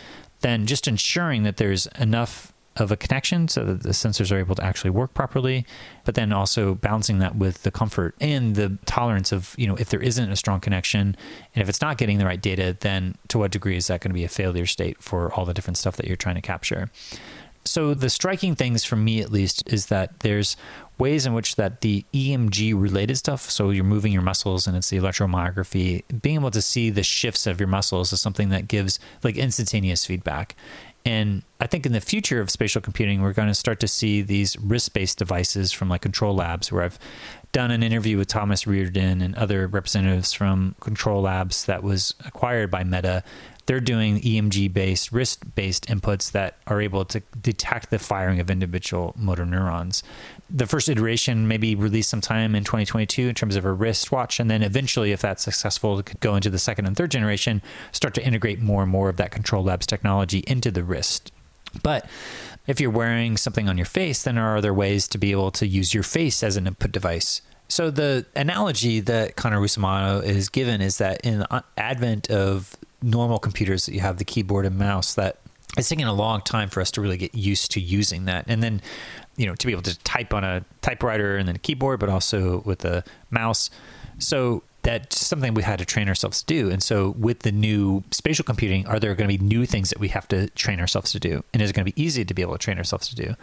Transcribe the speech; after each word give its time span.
then 0.43 0.67
just 0.67 0.87
ensuring 0.87 1.43
that 1.45 1.57
there's 1.57 1.87
enough 1.99 2.53
of 2.77 2.91
a 2.91 2.97
connection 2.97 3.49
so 3.49 3.65
that 3.65 3.83
the 3.83 3.91
sensors 3.91 4.33
are 4.33 4.39
able 4.39 4.55
to 4.55 4.65
actually 4.65 4.89
work 4.89 5.13
properly 5.13 5.67
but 6.05 6.15
then 6.15 6.33
also 6.33 6.75
balancing 6.75 7.19
that 7.19 7.37
with 7.37 7.65
the 7.65 7.71
comfort 7.71 8.15
and 8.19 8.55
the 8.55 8.79
tolerance 8.87 9.31
of 9.31 9.55
you 9.59 9.67
know 9.67 9.77
if 9.77 9.91
there 9.91 10.01
isn't 10.01 10.31
a 10.31 10.37
strong 10.37 10.59
connection 10.59 11.15
and 11.55 11.63
if 11.63 11.69
it's 11.69 11.83
not 11.83 11.99
getting 11.99 12.17
the 12.17 12.25
right 12.25 12.41
data 12.41 12.75
then 12.81 13.15
to 13.29 13.37
what 13.37 13.51
degree 13.51 13.77
is 13.77 13.89
that 13.89 14.01
going 14.01 14.11
to 14.11 14.15
be 14.15 14.25
a 14.25 14.29
failure 14.29 14.65
state 14.65 15.03
for 15.03 15.31
all 15.35 15.45
the 15.45 15.53
different 15.53 15.77
stuff 15.77 15.97
that 15.97 16.07
you're 16.07 16.17
trying 16.17 16.35
to 16.35 16.41
capture? 16.41 16.91
So 17.65 17.95
the 17.95 18.11
striking 18.11 18.55
things 18.55 18.85
for 18.85 18.97
me 18.97 19.21
at 19.21 19.31
least 19.31 19.63
is 19.67 19.87
that 19.87 20.21
there's 20.21 20.57
ways 21.03 21.27
in 21.27 21.35
which 21.35 21.57
that 21.57 21.81
the 21.81 22.05
EMG 22.15 22.81
related 22.81 23.17
stuff, 23.17 23.51
so 23.51 23.71
you're 23.71 23.83
moving 23.83 24.13
your 24.13 24.23
muscles 24.23 24.69
and 24.69 24.77
it's 24.77 24.89
the 24.89 24.99
electromyography, 24.99 26.05
being 26.23 26.37
able 26.37 26.53
to 26.53 26.63
see 26.63 26.91
the 26.91 27.03
shifts 27.03 27.45
of 27.49 27.59
your 27.59 27.67
muscles 27.67 28.13
is 28.13 28.21
something 28.21 28.51
that 28.51 28.69
gives 28.69 29.01
like 29.25 29.37
instantaneous 29.37 30.07
feedback. 30.07 30.55
And 31.05 31.43
I 31.59 31.67
think 31.67 31.85
in 31.85 31.93
the 31.93 32.01
future 32.01 32.41
of 32.41 32.51
spatial 32.51 32.81
computing, 32.81 33.21
we're 33.21 33.33
going 33.33 33.49
to 33.49 33.55
start 33.55 33.81
to 33.81 33.89
see 33.89 34.23
these 34.23 34.57
wrist 34.61 34.95
based 34.95 35.19
devices 35.19 35.73
from 35.73 35.89
like 35.89 36.03
control 36.03 36.37
labs, 36.37 36.71
where 36.71 36.85
I've 36.85 37.01
done 37.51 37.73
an 37.73 37.83
interview 37.83 38.17
with 38.17 38.29
Thomas 38.29 38.67
Reardon 38.67 39.21
and 39.21 39.35
other 39.35 39.67
representatives 39.67 40.33
from 40.33 40.77
control 40.79 41.23
labs 41.23 41.65
that 41.65 41.83
was 41.83 42.15
acquired 42.25 42.71
by 42.71 42.85
Meta 42.85 43.25
they're 43.67 43.81
doing 43.81 44.21
EMG 44.21 44.73
based, 44.73 45.13
wrist 45.13 45.55
based 45.55 45.87
inputs 45.87 46.33
that 46.33 46.57
are 46.67 46.81
able 46.81 47.05
to 47.07 47.21
detect 47.41 47.91
the 47.91 47.99
firing 47.99 48.41
of 48.41 48.51
individual 48.51 49.15
motor 49.17 49.47
neurons. 49.47 50.03
The 50.51 50.67
first 50.67 50.89
iteration 50.89 51.49
may 51.49 51.57
be 51.57 51.75
released 51.75 52.11
sometime 52.11 52.55
in 52.55 52.65
2022 52.65 53.29
in 53.29 53.35
terms 53.35 53.57
of 53.57 53.65
a 53.65 53.73
wristwatch, 53.73 54.41
and 54.41 54.51
then 54.51 54.63
eventually, 54.63 55.13
if 55.13 55.21
that's 55.21 55.43
successful, 55.43 55.99
it 55.99 56.07
could 56.07 56.21
go 56.21 56.35
into 56.35 56.51
the 56.51 56.59
second 56.59 56.87
and 56.87 56.97
third 56.97 57.11
generation, 57.11 57.63
start 57.93 58.15
to 58.15 58.25
integrate 58.25 58.61
more 58.61 58.83
and 58.83 58.91
more 58.91 59.09
of 59.09 59.17
that 59.17 59.31
control 59.31 59.65
labs 59.65 59.87
technology 59.87 60.45
into 60.47 60.71
the 60.71 60.85
wrist. 60.85 61.33
But 61.83 62.07
if 62.67 62.81
you're 62.81 62.91
wearing 62.91 63.37
something 63.37 63.69
on 63.69 63.79
your 63.79 63.87
face, 63.87 64.23
then 64.23 64.35
there 64.35 64.45
are 64.45 64.57
other 64.57 64.75
ways 64.75 65.09
to 65.09 65.19
be 65.19 65.31
able 65.31 65.51
to 65.53 65.67
use 65.67 65.95
your 65.95 66.03
face 66.03 66.43
as 66.43 66.57
an 66.57 66.67
input 66.67 66.93
device. 66.93 67.43
So 67.69 67.91
the 67.91 68.27
analogy 68.37 69.01
that 69.01 69.37
Connor 69.37 69.59
Russomanno 69.59 70.23
is 70.23 70.51
given 70.51 70.83
is 70.83 70.99
that 70.99 71.23
in 71.23 71.39
the 71.39 71.65
advent 71.79 72.31
of 72.31 72.77
normal 73.03 73.39
computers 73.39 73.87
that 73.87 73.95
you 73.95 74.01
have 74.01 74.19
the 74.19 74.25
keyboard 74.25 74.65
and 74.65 74.79
mouse 74.79 75.15
that 75.15 75.39
it's 75.77 75.89
taken 75.89 76.07
a 76.07 76.13
long 76.13 76.43
time 76.43 76.69
for 76.69 76.81
us 76.81 76.91
to 76.93 77.01
really 77.01 77.17
get 77.17 77.35
used 77.35 77.71
to 77.73 77.81
using 77.81 78.27
that. 78.27 78.45
And 78.49 78.63
then 78.63 78.83
you 79.37 79.47
know 79.47 79.55
to 79.55 79.67
be 79.67 79.73
able 79.73 79.83
to 79.83 79.99
type 80.01 80.35
on 80.35 80.45
a 80.45 80.65
typewriter 80.83 81.37
and 81.37 81.49
then 81.49 81.57
a 81.57 81.59
keyboard 81.59 82.01
but 82.01 82.09
also 82.09 82.61
with 82.63 82.85
a 82.85 83.05
mouse. 83.31 83.71
So 84.19 84.63
that's 84.83 85.25
something 85.25 85.55
we 85.55 85.63
had 85.63 85.79
to 85.79 85.85
train 85.85 86.09
ourselves 86.09 86.43
to 86.43 86.47
do. 86.47 86.71
And 86.71 86.83
so 86.83 87.15
with 87.19 87.41
the 87.41 87.53
new 87.53 88.05
spatial 88.11 88.45
computing 88.45 88.87
are 88.87 89.01
there 89.01 89.15
going 89.15 89.31
to 89.31 89.39
be 89.39 89.45
new 89.45 89.65
things 89.65 89.91
that 89.91 89.99
we 89.99 90.09
have 90.09 90.29
to 90.29 90.51
train 90.51 90.81
ourselves 90.81 91.13
to 91.13 91.21
do? 91.21 91.43
And 91.53 91.63
is 91.63 91.71
it 91.71 91.73
going 91.73 91.87
to 91.87 91.93
be 91.93 92.03
easy 92.03 92.25
to 92.25 92.35
be 92.35 92.43
able 92.43 92.53
to 92.53 92.59
train 92.59 92.79
ourselves 92.79 93.09
to 93.09 93.17
do? 93.17 93.35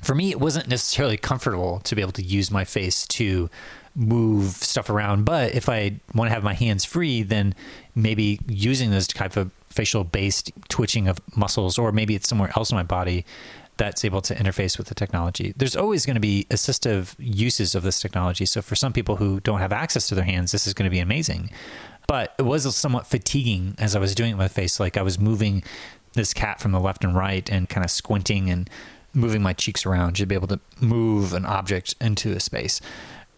For 0.00 0.14
me 0.14 0.30
it 0.30 0.40
wasn't 0.40 0.68
necessarily 0.68 1.16
comfortable 1.16 1.80
to 1.80 1.94
be 1.94 2.00
able 2.00 2.12
to 2.12 2.22
use 2.22 2.50
my 2.50 2.64
face 2.64 3.06
to 3.08 3.50
move 3.94 4.50
stuff 4.50 4.90
around. 4.90 5.24
But 5.24 5.54
if 5.54 5.68
I 5.68 6.00
want 6.14 6.28
to 6.28 6.34
have 6.34 6.44
my 6.44 6.54
hands 6.54 6.84
free, 6.84 7.22
then 7.22 7.54
maybe 7.96 8.38
using 8.46 8.90
this 8.90 9.08
type 9.08 9.36
of 9.36 9.50
facial 9.70 10.04
based 10.04 10.52
twitching 10.68 11.08
of 11.08 11.18
muscles, 11.34 11.78
or 11.78 11.90
maybe 11.90 12.14
it's 12.14 12.28
somewhere 12.28 12.52
else 12.56 12.70
in 12.70 12.76
my 12.76 12.84
body 12.84 13.24
that's 13.78 14.04
able 14.04 14.22
to 14.22 14.34
interface 14.34 14.78
with 14.78 14.86
the 14.86 14.94
technology. 14.94 15.52
There's 15.56 15.76
always 15.76 16.06
going 16.06 16.14
to 16.14 16.20
be 16.20 16.46
assistive 16.50 17.14
uses 17.18 17.74
of 17.74 17.82
this 17.82 18.00
technology. 18.00 18.46
So 18.46 18.62
for 18.62 18.74
some 18.74 18.92
people 18.92 19.16
who 19.16 19.40
don't 19.40 19.58
have 19.58 19.72
access 19.72 20.08
to 20.08 20.14
their 20.14 20.24
hands, 20.24 20.52
this 20.52 20.66
is 20.66 20.72
going 20.72 20.84
to 20.84 20.90
be 20.90 20.98
amazing. 20.98 21.50
But 22.06 22.34
it 22.38 22.42
was 22.42 22.74
somewhat 22.74 23.06
fatiguing 23.06 23.74
as 23.78 23.96
I 23.96 23.98
was 23.98 24.14
doing 24.14 24.30
it 24.30 24.34
with 24.34 24.44
my 24.44 24.48
face. 24.48 24.80
Like 24.80 24.96
I 24.96 25.02
was 25.02 25.18
moving 25.18 25.62
this 26.14 26.32
cat 26.32 26.60
from 26.60 26.72
the 26.72 26.80
left 26.80 27.04
and 27.04 27.14
right 27.14 27.50
and 27.50 27.68
kind 27.68 27.84
of 27.84 27.90
squinting 27.90 28.48
and 28.48 28.70
moving 29.12 29.42
my 29.42 29.52
cheeks 29.52 29.84
around 29.84 30.16
to 30.16 30.26
be 30.26 30.34
able 30.34 30.48
to 30.48 30.60
move 30.80 31.34
an 31.34 31.44
object 31.44 31.94
into 32.00 32.32
a 32.32 32.40
space 32.40 32.80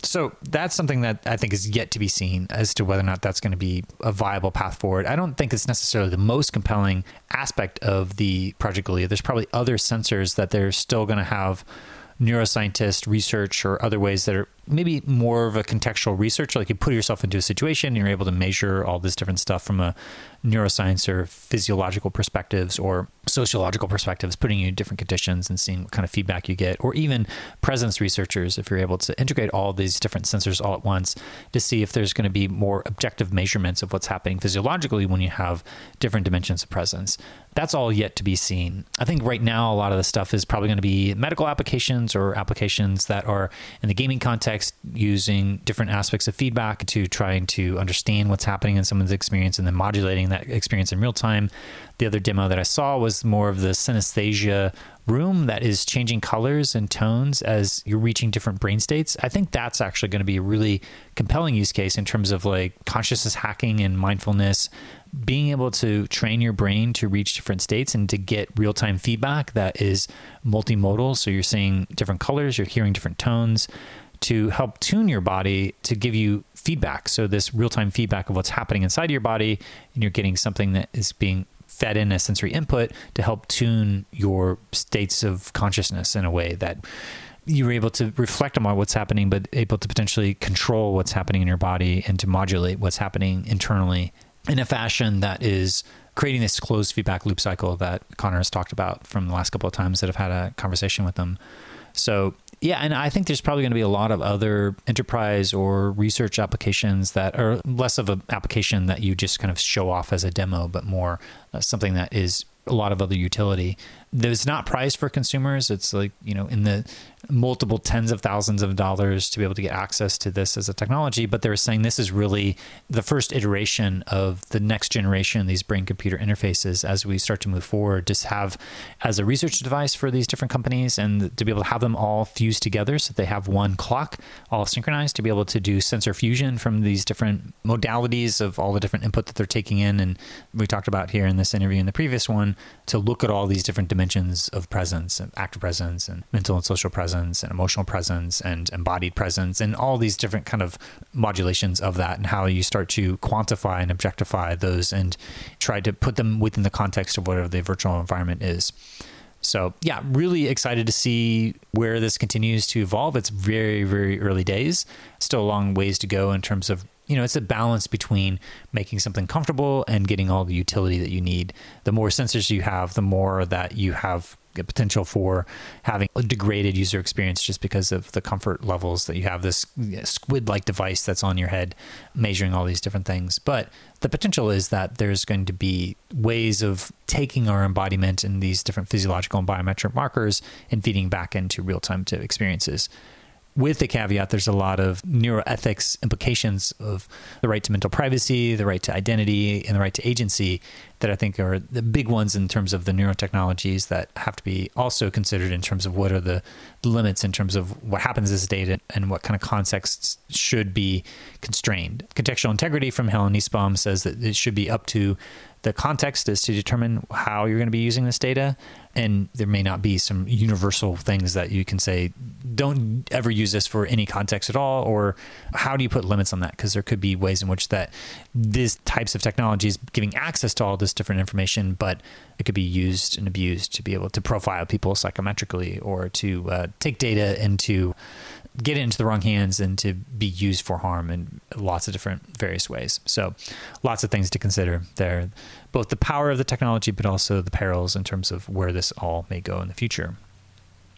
so 0.03 0.33
that's 0.43 0.75
something 0.75 1.01
that 1.03 1.23
I 1.27 1.37
think 1.37 1.53
is 1.53 1.69
yet 1.69 1.91
to 1.93 1.99
be 1.99 2.09
seen 2.09 2.47
as 2.51 2.75
to 2.75 2.85
whether 2.85 3.01
or 3.01 3.05
not 3.05 3.23
that's 3.23 3.41
going 3.41 3.51
to 3.53 3.59
be 3.59 3.85
a 4.01 4.13
viable 4.13 4.51
path 4.51 4.79
forward. 4.79 5.07
I 5.07 5.17
don't 5.17 5.35
think 5.37 5.53
it's 5.53 5.67
necessarily 5.67 6.11
the 6.11 6.17
most 6.17 6.53
compelling 6.53 7.05
aspect 7.31 7.79
of 7.81 8.17
the 8.17 8.53
Project 8.59 8.89
Galea. 8.89 9.09
There's 9.09 9.21
probably 9.21 9.47
other 9.53 9.77
sensors 9.77 10.37
that 10.37 10.51
they're 10.51 10.73
still 10.73 11.07
going 11.07 11.19
to 11.19 11.25
have 11.25 11.65
neuroscientist 12.21 13.07
research 13.07 13.65
or 13.65 13.83
other 13.85 14.01
ways 14.01 14.25
that 14.25 14.35
are 14.35 14.49
maybe 14.69 15.03
more 15.07 15.47
of 15.47 15.57
a 15.57 15.63
contextual 15.63 16.19
research 16.19 16.55
like 16.55 16.69
you 16.69 16.75
put 16.75 16.95
yourself 16.95 17.25
into 17.25 17.37
a 17.37 17.43
situation 17.43 17.89
and 17.89 17.97
you're 17.97 18.09
able 18.09 18.25
to 18.25 18.33
measure 18.33 18.85
all 18.85 18.99
this 18.99 19.17
different 19.17 19.41
stuff 19.41 19.63
from 19.63 19.81
a 19.81 19.95
neuroscience 20.45 21.09
or 21.09 21.27
physiological 21.27 22.11
perspectives 22.11 22.79
or 22.79 23.09
sociological 23.27 23.89
perspectives 23.89 24.37
putting 24.37 24.59
you 24.59 24.69
in 24.69 24.75
different 24.75 24.99
conditions 24.99 25.51
and 25.51 25.59
seeing 25.59 25.83
what 25.83 25.91
kind 25.91 26.05
of 26.05 26.11
feedback 26.11 26.49
you 26.49 26.55
get 26.55 26.77
or 26.81 26.95
even 26.95 27.27
presence 27.61 28.01
researchers 28.01 28.57
if 28.59 28.71
you're 28.71 28.79
able 28.79 28.99
to 28.99 29.19
integrate 29.21 29.51
all 29.51 29.73
these 29.73 29.99
different 29.99 30.27
sensors 30.27 30.65
all 30.65 30.75
at 30.75 30.85
once 30.85 31.15
to 31.53 31.61
see 31.61 31.83
if 31.83 31.93
there's 31.93 32.13
going 32.13 32.25
to 32.25 32.31
be 32.31 32.47
more 32.49 32.83
objective 32.87 33.33
measurements 33.33 33.83
of 33.83 33.93
what's 33.93 34.07
happening 34.07 34.39
physiologically 34.39 35.07
when 35.07 35.21
you 35.21 35.31
have 35.31 35.65
different 35.99 36.25
dimensions 36.25 36.63
of 36.63 36.71
presence 36.71 37.19
that's 37.59 37.75
all 37.75 37.93
yet 37.93 38.15
to 38.15 38.23
be 38.23 38.37
seen 38.37 38.85
i 39.01 39.05
think 39.05 39.21
right 39.25 39.43
now 39.43 39.73
a 39.73 39.75
lot 39.75 39.91
of 39.91 39.99
the 39.99 40.05
stuff 40.05 40.33
is 40.33 40.45
probably 40.45 40.69
going 40.69 40.79
to 40.79 40.83
be 40.83 41.13
medical 41.15 41.49
applications 41.49 42.15
or 42.15 42.33
applications 42.39 43.07
that 43.07 43.27
are 43.27 43.51
in 43.83 43.89
the 43.89 43.95
gaming 43.95 44.21
context 44.21 44.75
using 44.95 45.57
different 45.65 45.91
aspects 45.91 46.29
of 46.29 46.35
feedback 46.35 46.87
to 46.87 47.07
trying 47.07 47.47
to 47.47 47.79
understand 47.79 48.31
what's 48.31 48.45
happening 48.45 48.77
in 48.77 48.85
someone's 48.85 49.13
experience 49.13 49.59
and 49.59 49.67
then 49.67 49.75
modulating 49.75 50.29
that 50.29 50.49
experience 50.49 50.93
in 50.93 51.01
real 51.01 51.13
time. 51.13 51.51
The 51.99 52.07
other 52.07 52.21
demo 52.21 52.49
that 52.49 52.59
I 52.59 52.63
saw 52.63 52.97
was 52.97 53.25
more 53.25 53.49
of 53.49 53.61
the 53.61 53.71
synesthesia 53.71 54.73
room 55.07 55.47
that 55.47 55.63
is 55.63 55.85
changing 55.85 56.21
colors 56.21 56.75
and 56.75 56.91
tones 56.91 57.41
as 57.43 57.83
you're 57.87 57.99
reaching 57.99 58.31
different 58.31 58.61
brain 58.61 58.79
states. 58.79 59.17
I 59.23 59.29
think 59.29 59.51
that's 59.51 59.81
actually 59.81 60.11
going 60.11 60.21
to 60.21 60.25
be 60.25 60.37
a 60.37 60.43
really 60.43 60.83
compelling 61.17 61.55
use 61.55 61.73
case 61.73 61.97
in 61.97 62.05
terms 62.05 62.31
of 62.31 62.45
like 62.45 62.85
consciousness 62.85 63.35
hacking 63.35 63.81
and 63.81 63.99
mindfulness 63.99 64.69
being 65.25 65.49
able 65.49 65.71
to 65.71 66.07
train 66.09 66.41
your 66.41 66.53
brain 66.53 66.93
to 66.95 67.09
reach 67.09 67.35
different 67.35 67.63
states 67.63 67.95
and 67.95 68.09
to 68.09 68.19
get 68.19 68.49
real 68.57 68.73
time 68.73 68.99
feedback 68.99 69.53
that 69.53 69.81
is 69.81 70.09
multimodal. 70.45 71.17
So 71.17 71.31
you're 71.31 71.43
seeing 71.43 71.87
different 71.95 72.21
colors, 72.21 72.59
you're 72.59 72.67
hearing 72.67 72.93
different 72.93 73.19
tones, 73.19 73.69
to 74.21 74.51
help 74.51 74.79
tune 74.81 75.09
your 75.09 75.21
body 75.21 75.75
to 75.85 75.95
give 75.95 76.15
you 76.15 76.45
feedback. 76.55 77.09
So, 77.09 77.27
this 77.27 77.55
real 77.55 77.69
time 77.69 77.91
feedback 77.91 78.29
of 78.29 78.37
what's 78.37 78.51
happening 78.51 78.83
inside 78.83 79.11
your 79.11 79.21
body, 79.21 79.59
and 79.95 80.03
you're 80.03 80.11
getting 80.11 80.37
something 80.37 80.73
that 80.73 80.89
is 80.93 81.13
being 81.13 81.47
fed 81.67 81.97
in 81.97 82.11
as 82.13 82.23
sensory 82.23 82.53
input 82.53 82.91
to 83.15 83.23
help 83.23 83.47
tune 83.47 84.07
your 84.11 84.59
states 84.73 85.23
of 85.23 85.53
consciousness 85.53 86.17
in 86.17 86.25
a 86.25 86.31
way 86.31 86.55
that 86.55 86.85
you're 87.45 87.73
able 87.73 87.91
to 87.91 88.13
reflect 88.17 88.59
on 88.59 88.77
what's 88.77 88.93
happening, 88.93 89.31
but 89.31 89.49
able 89.53 89.79
to 89.79 89.89
potentially 89.89 90.35
control 90.35 90.95
what's 90.95 91.13
happening 91.13 91.41
in 91.41 91.49
your 91.49 91.57
body 91.57 92.05
and 92.07 92.19
to 92.19 92.27
modulate 92.27 92.79
what's 92.79 92.99
happening 92.99 93.47
internally 93.47 94.13
in 94.49 94.59
a 94.59 94.65
fashion 94.65 95.21
that 95.21 95.43
is 95.43 95.85
creating 96.15 96.41
this 96.41 96.59
closed 96.59 96.95
feedback 96.95 97.25
loop 97.25 97.39
cycle 97.39 97.77
that 97.77 98.03
Connor 98.17 98.39
has 98.39 98.51
talked 98.51 98.73
about 98.73 99.07
from 99.07 99.29
the 99.29 99.35
last 99.35 99.51
couple 99.51 99.67
of 99.67 99.73
times 99.73 100.01
that 100.01 100.09
I've 100.09 100.17
had 100.17 100.31
a 100.31 100.53
conversation 100.57 101.05
with 101.05 101.17
him. 101.17 101.39
So 101.93 102.35
yeah, 102.61 102.81
and 102.81 102.93
I 102.93 103.09
think 103.09 103.27
there's 103.29 103.41
probably 103.41 103.63
going 103.63 103.71
to 103.71 103.77
be 103.77 103.83
a 103.83 103.89
lot 103.89 104.11
of 104.11 104.21
other 104.21 104.75
enterprise 104.87 105.53
or 105.53 105.93
research 105.93 106.39
applications 106.39 107.13
that 107.13 107.39
are 107.39 107.61
less 107.65 107.99
of 107.99 108.09
an 108.09 108.23
application 108.31 108.87
that 108.87 109.01
you 109.01 109.15
just 109.15 109.39
kind 109.39 109.51
of 109.51 109.61
show 109.61 109.91
off 109.91 110.13
as 110.13 110.25
a 110.25 110.31
demo, 110.31 110.67
but 110.67 110.85
more 110.85 111.21
uh, 111.55 111.61
something 111.61 111.95
that 111.95 112.13
is 112.13 112.45
a 112.67 112.75
lot 112.75 112.91
of 112.91 113.01
other 113.01 113.15
utility. 113.15 113.79
That's 114.13 114.47
not 114.47 114.67
priced 114.67 114.97
for 114.97 115.09
consumers. 115.09 115.71
It's 115.71 115.93
like 115.93 116.13
you 116.25 116.35
know 116.35 116.47
in 116.47 116.65
the 116.65 116.85
multiple 117.29 117.79
tens 117.79 118.13
of 118.13 118.21
thousands 118.21 118.63
of 118.63 118.77
dollars 118.77 119.29
to 119.29 119.39
be 119.39 119.45
able 119.45 119.55
to 119.55 119.63
get 119.63 119.73
access 119.73 120.17
to 120.19 120.31
this 120.31 120.57
as 120.57 120.69
a 120.69 120.75
technology. 120.75 121.27
But 121.27 121.43
they're 121.43 121.57
saying 121.57 121.83
this 121.83 121.99
is 121.99 122.13
really 122.13 122.57
the 122.89 123.03
first 123.03 123.33
iteration 123.33 124.03
of 124.07 124.49
the 124.51 124.61
next 124.61 124.93
generation 124.93 125.41
of 125.41 125.47
these 125.47 125.63
brain 125.63 125.85
computer 125.85 126.17
interfaces 126.17 126.89
as 126.89 127.05
we 127.05 127.19
start 127.19 127.41
to 127.41 127.49
move 127.49 127.65
forward. 127.65 128.07
Just 128.07 128.25
have 128.25 128.57
as 129.03 129.19
a 129.19 129.25
research 129.25 129.59
device 129.59 129.95
for 129.95 130.11
these 130.11 130.27
different 130.27 130.51
companies 130.51 130.99
and 130.99 131.37
to 131.37 131.45
be 131.45 131.51
able 131.51 131.63
to 131.63 131.69
have 131.69 131.81
them 131.81 131.97
all 131.97 132.25
fused 132.25 132.63
together 132.63 132.99
so 132.99 133.13
they 133.13 133.25
have 133.25 133.49
one 133.49 133.77
clock 133.77 134.19
all 134.51 134.65
synchronized 134.65 135.17
to 135.17 135.23
be 135.23 135.31
able 135.31 135.45
to 135.45 135.61
do 135.61 135.81
sensor 135.81 136.15
fusion 136.15 136.57
from 136.57 136.83
these 136.83 137.05
different 137.05 137.55
modalities 137.65 138.41
of 138.41 138.59
all 138.59 138.73
the 138.73 138.81
different 138.81 139.05
input 139.05 139.27
that 139.27 139.35
they're 139.35 139.47
taking 139.47 139.79
in. 139.79 140.01
And 140.01 140.19
we 140.55 140.67
talked 140.67 140.89
about 140.89 141.11
here 141.11 141.27
in 141.27 141.37
this 141.37 141.53
interview 141.53 141.81
in 141.81 141.87
the 141.87 141.93
previous 141.93 142.29
one 142.29 142.57
to 142.87 142.99
look 142.99 143.25
at 143.25 143.31
all 143.31 143.47
these 143.47 143.63
different 143.63 143.89
dimensions 143.99 144.49
of 144.51 144.71
presence 144.71 145.19
and 145.19 145.33
active 145.37 145.61
presence 145.61 146.09
and 146.09 146.23
mental 146.33 146.55
and 146.55 146.65
social 146.65 146.89
presence 146.89 147.09
presence 147.09 147.43
and 147.43 147.51
emotional 147.51 147.85
presence 147.85 148.41
and 148.41 148.71
embodied 148.71 149.15
presence 149.15 149.61
and 149.61 149.75
all 149.75 149.99
these 149.99 150.17
different 150.17 150.47
kind 150.47 150.63
of 150.63 150.79
modulations 151.13 151.81
of 151.81 151.97
that 151.97 152.17
and 152.17 152.27
how 152.27 152.47
you 152.47 152.63
start 152.63 152.89
to 152.89 153.17
quantify 153.19 153.83
and 153.83 153.91
objectify 153.91 154.55
those 154.55 154.93
and 154.93 155.17
try 155.59 155.81
to 155.81 155.93
put 155.93 156.17
them 156.17 156.39
within 156.39 156.63
the 156.63 156.71
context 156.71 157.19
of 157.19 157.27
whatever 157.27 157.49
the 157.49 157.61
virtual 157.61 157.99
environment 157.99 158.43
is. 158.43 158.73
So, 159.41 159.73
yeah, 159.83 160.03
really 160.05 160.49
excited 160.49 160.87
to 160.87 160.93
see 160.93 161.55
where 161.73 162.01
this 162.01 162.19
continues 162.19 162.67
to 162.69 162.81
evolve. 162.81 163.17
It's 163.17 163.31
very, 163.31 163.85
very 163.85 164.21
early 164.21 164.45
days. 164.45 164.85
Still 165.19 165.43
a 165.43 165.49
long 165.49 165.75
ways 165.75 165.99
to 166.01 166.07
go 166.07 166.33
in 166.33 166.43
terms 166.43 166.71
of 166.71 166.85
you 167.09 167.17
know, 167.17 167.25
it's 167.25 167.37
a 167.37 167.41
balance 167.41 167.87
between 167.87 168.39
making 168.73 169.01
something 169.01 169.27
comfortable 169.27 169.85
and 169.89 170.07
getting 170.07 170.31
all 170.31 170.45
the 170.45 170.55
utility 170.55 170.99
that 170.99 171.11
you 171.11 171.21
need. 171.21 171.53
The 171.85 171.93
more 171.93 172.09
sensors 172.09 172.51
you 172.51 172.63
have, 172.63 172.95
the 172.95 173.03
more 173.03 173.45
that 173.47 173.77
you 173.77 173.93
have 173.95 174.37
potential 174.65 175.05
for 175.05 175.47
having 175.85 176.09
a 176.17 176.23
degraded 176.23 176.77
user 176.77 176.99
experience 176.99 177.43
just 177.43 177.61
because 177.61 177.93
of 177.93 178.11
the 178.13 178.21
comfort 178.21 178.65
levels 178.65 179.07
that 179.07 179.17
you 179.17 179.23
have 179.23 179.43
this 179.43 179.67
squid 180.05 180.49
like 180.49 180.65
device 180.65 181.05
that's 181.05 181.23
on 181.23 181.39
your 181.39 181.49
head 181.49 181.75
measuring 182.15 182.55
all 182.55 182.65
these 182.65 182.81
different 182.81 183.07
things. 183.07 183.39
But 183.39 183.69
the 184.01 184.09
potential 184.09 184.51
is 184.51 184.69
that 184.69 184.99
there's 184.99 185.25
going 185.25 185.45
to 185.47 185.53
be 185.53 185.97
ways 186.13 186.63
of 186.63 186.93
taking 187.07 187.49
our 187.49 187.65
embodiment 187.65 188.25
and 188.25 188.43
these 188.43 188.63
different 188.63 188.89
physiological 188.89 189.39
and 189.39 189.49
biometric 189.49 189.95
markers 189.95 190.43
and 190.71 190.83
feeding 190.83 191.09
back 191.09 191.37
into 191.37 191.63
real 191.63 191.81
time 191.81 192.05
to 192.07 192.21
experiences 192.21 192.89
with 193.59 193.81
the 193.81 193.89
caveat 193.89 194.31
there's 194.31 194.47
a 194.47 194.53
lot 194.53 194.79
of 194.79 195.03
neuroethics 195.03 196.01
implications 196.01 196.73
of 196.79 197.09
the 197.43 197.49
right 197.49 197.65
to 197.65 197.73
mental 197.73 197.91
privacy, 197.91 198.55
the 198.55 198.65
right 198.65 198.83
to 198.85 198.95
identity, 198.95 199.67
and 199.67 199.75
the 199.75 199.81
right 199.81 199.93
to 199.95 200.09
agency 200.09 200.61
that 201.01 201.11
I 201.11 201.17
think 201.17 201.41
are 201.41 201.59
the 201.59 201.83
big 201.83 202.09
ones 202.09 202.37
in 202.37 202.47
terms 202.47 202.73
of 202.73 202.85
the 202.85 202.93
neurotechnologies 202.93 203.89
that 203.89 204.11
have 204.17 204.37
to 204.37 204.45
be 204.45 204.71
also 204.77 205.11
considered 205.11 205.51
in 205.51 205.61
terms 205.61 205.87
of 205.87 205.97
what 205.97 206.13
are 206.13 206.21
the 206.21 206.41
limits 206.85 207.25
in 207.25 207.33
terms 207.33 207.57
of 207.57 207.83
what 207.83 208.01
happens 208.01 208.31
as 208.31 208.47
data 208.47 208.79
and 208.95 209.11
what 209.11 209.23
kind 209.23 209.35
of 209.35 209.41
contexts 209.41 210.19
should 210.29 210.73
be 210.73 211.03
constrained. 211.41 212.07
Contextual 212.15 212.53
integrity 212.53 212.91
from 212.91 213.09
Helen 213.09 213.33
Nissenbaum 213.33 213.77
says 213.77 214.05
that 214.05 214.23
it 214.23 214.37
should 214.37 214.55
be 214.55 214.71
up 214.71 214.87
to 214.87 215.17
the 215.63 215.73
context 215.73 216.29
is 216.29 216.43
to 216.43 216.53
determine 216.53 217.07
how 217.11 217.45
you're 217.45 217.59
going 217.59 217.67
to 217.67 217.73
be 217.73 217.79
using 217.79 218.05
this 218.05 218.19
data 218.19 218.57
and 218.95 219.29
there 219.35 219.47
may 219.47 219.63
not 219.63 219.83
be 219.83 219.99
some 219.99 220.27
universal 220.27 220.97
things 220.97 221.35
that 221.35 221.51
you 221.51 221.65
can 221.65 221.79
say 221.79 222.13
don't 222.55 223.07
ever 223.13 223.31
use 223.31 223.53
this 223.53 223.67
for 223.67 223.87
any 223.87 224.07
context 224.07 224.51
at 224.51 224.57
all 224.57 224.85
or 224.85 225.15
how 225.55 225.77
do 225.77 225.83
you 225.83 225.89
put 225.89 226.05
limits 226.05 226.33
on 226.33 226.41
that? 226.41 226.53
Because 226.53 226.73
there 226.73 226.83
could 226.83 227.01
be 227.01 227.15
ways 227.15 227.43
in 227.43 227.49
which 227.49 227.69
that 227.69 227.93
these 228.35 228.77
types 228.85 229.15
of 229.15 229.23
technologies 229.23 229.79
giving 229.93 230.15
access 230.15 230.55
to 230.55 230.65
all 230.65 230.77
this 230.77 230.93
different 230.93 231.21
information 231.21 231.75
but 231.75 232.01
it 232.39 232.45
could 232.45 232.55
be 232.55 232.63
used 232.63 233.19
and 233.19 233.27
abused 233.27 233.75
to 233.75 233.83
be 233.83 233.95
able 233.95 234.11
to 234.11 234.21
profile 234.21 234.65
people 234.65 234.95
psychometrically 234.95 235.85
or 235.85 236.09
to 236.09 236.51
uh, 236.51 236.67
take 236.79 236.99
data 236.99 237.41
and 237.41 237.59
to 237.59 237.95
get 238.63 238.77
into 238.77 238.99
the 238.99 239.05
wrong 239.05 239.23
hands 239.23 239.61
and 239.61 239.79
to 239.79 239.95
be 239.95 240.27
used 240.27 240.65
for 240.65 240.79
harm 240.79 241.11
in 241.11 241.41
lots 241.57 241.87
of 241.87 241.93
different 241.93 242.37
various 242.37 242.69
ways. 242.69 243.01
So, 243.05 243.35
lots 243.83 244.05
of 244.05 244.11
things 244.11 244.31
to 244.31 244.39
consider 244.39 244.83
there, 244.97 245.31
both 245.73 245.89
the 245.89 245.97
power 245.97 246.31
of 246.31 246.39
the 246.39 246.45
technology, 246.45 246.91
but 246.91 247.07
also 247.07 247.41
the 247.41 247.51
perils 247.51 247.95
in 247.95 248.05
terms 248.05 248.31
of 248.33 248.49
where 248.49 248.73
this 248.73 248.93
all 248.93 249.27
may 249.31 249.41
go 249.41 249.61
in 249.61 249.69
the 249.69 249.75
future. 249.75 250.17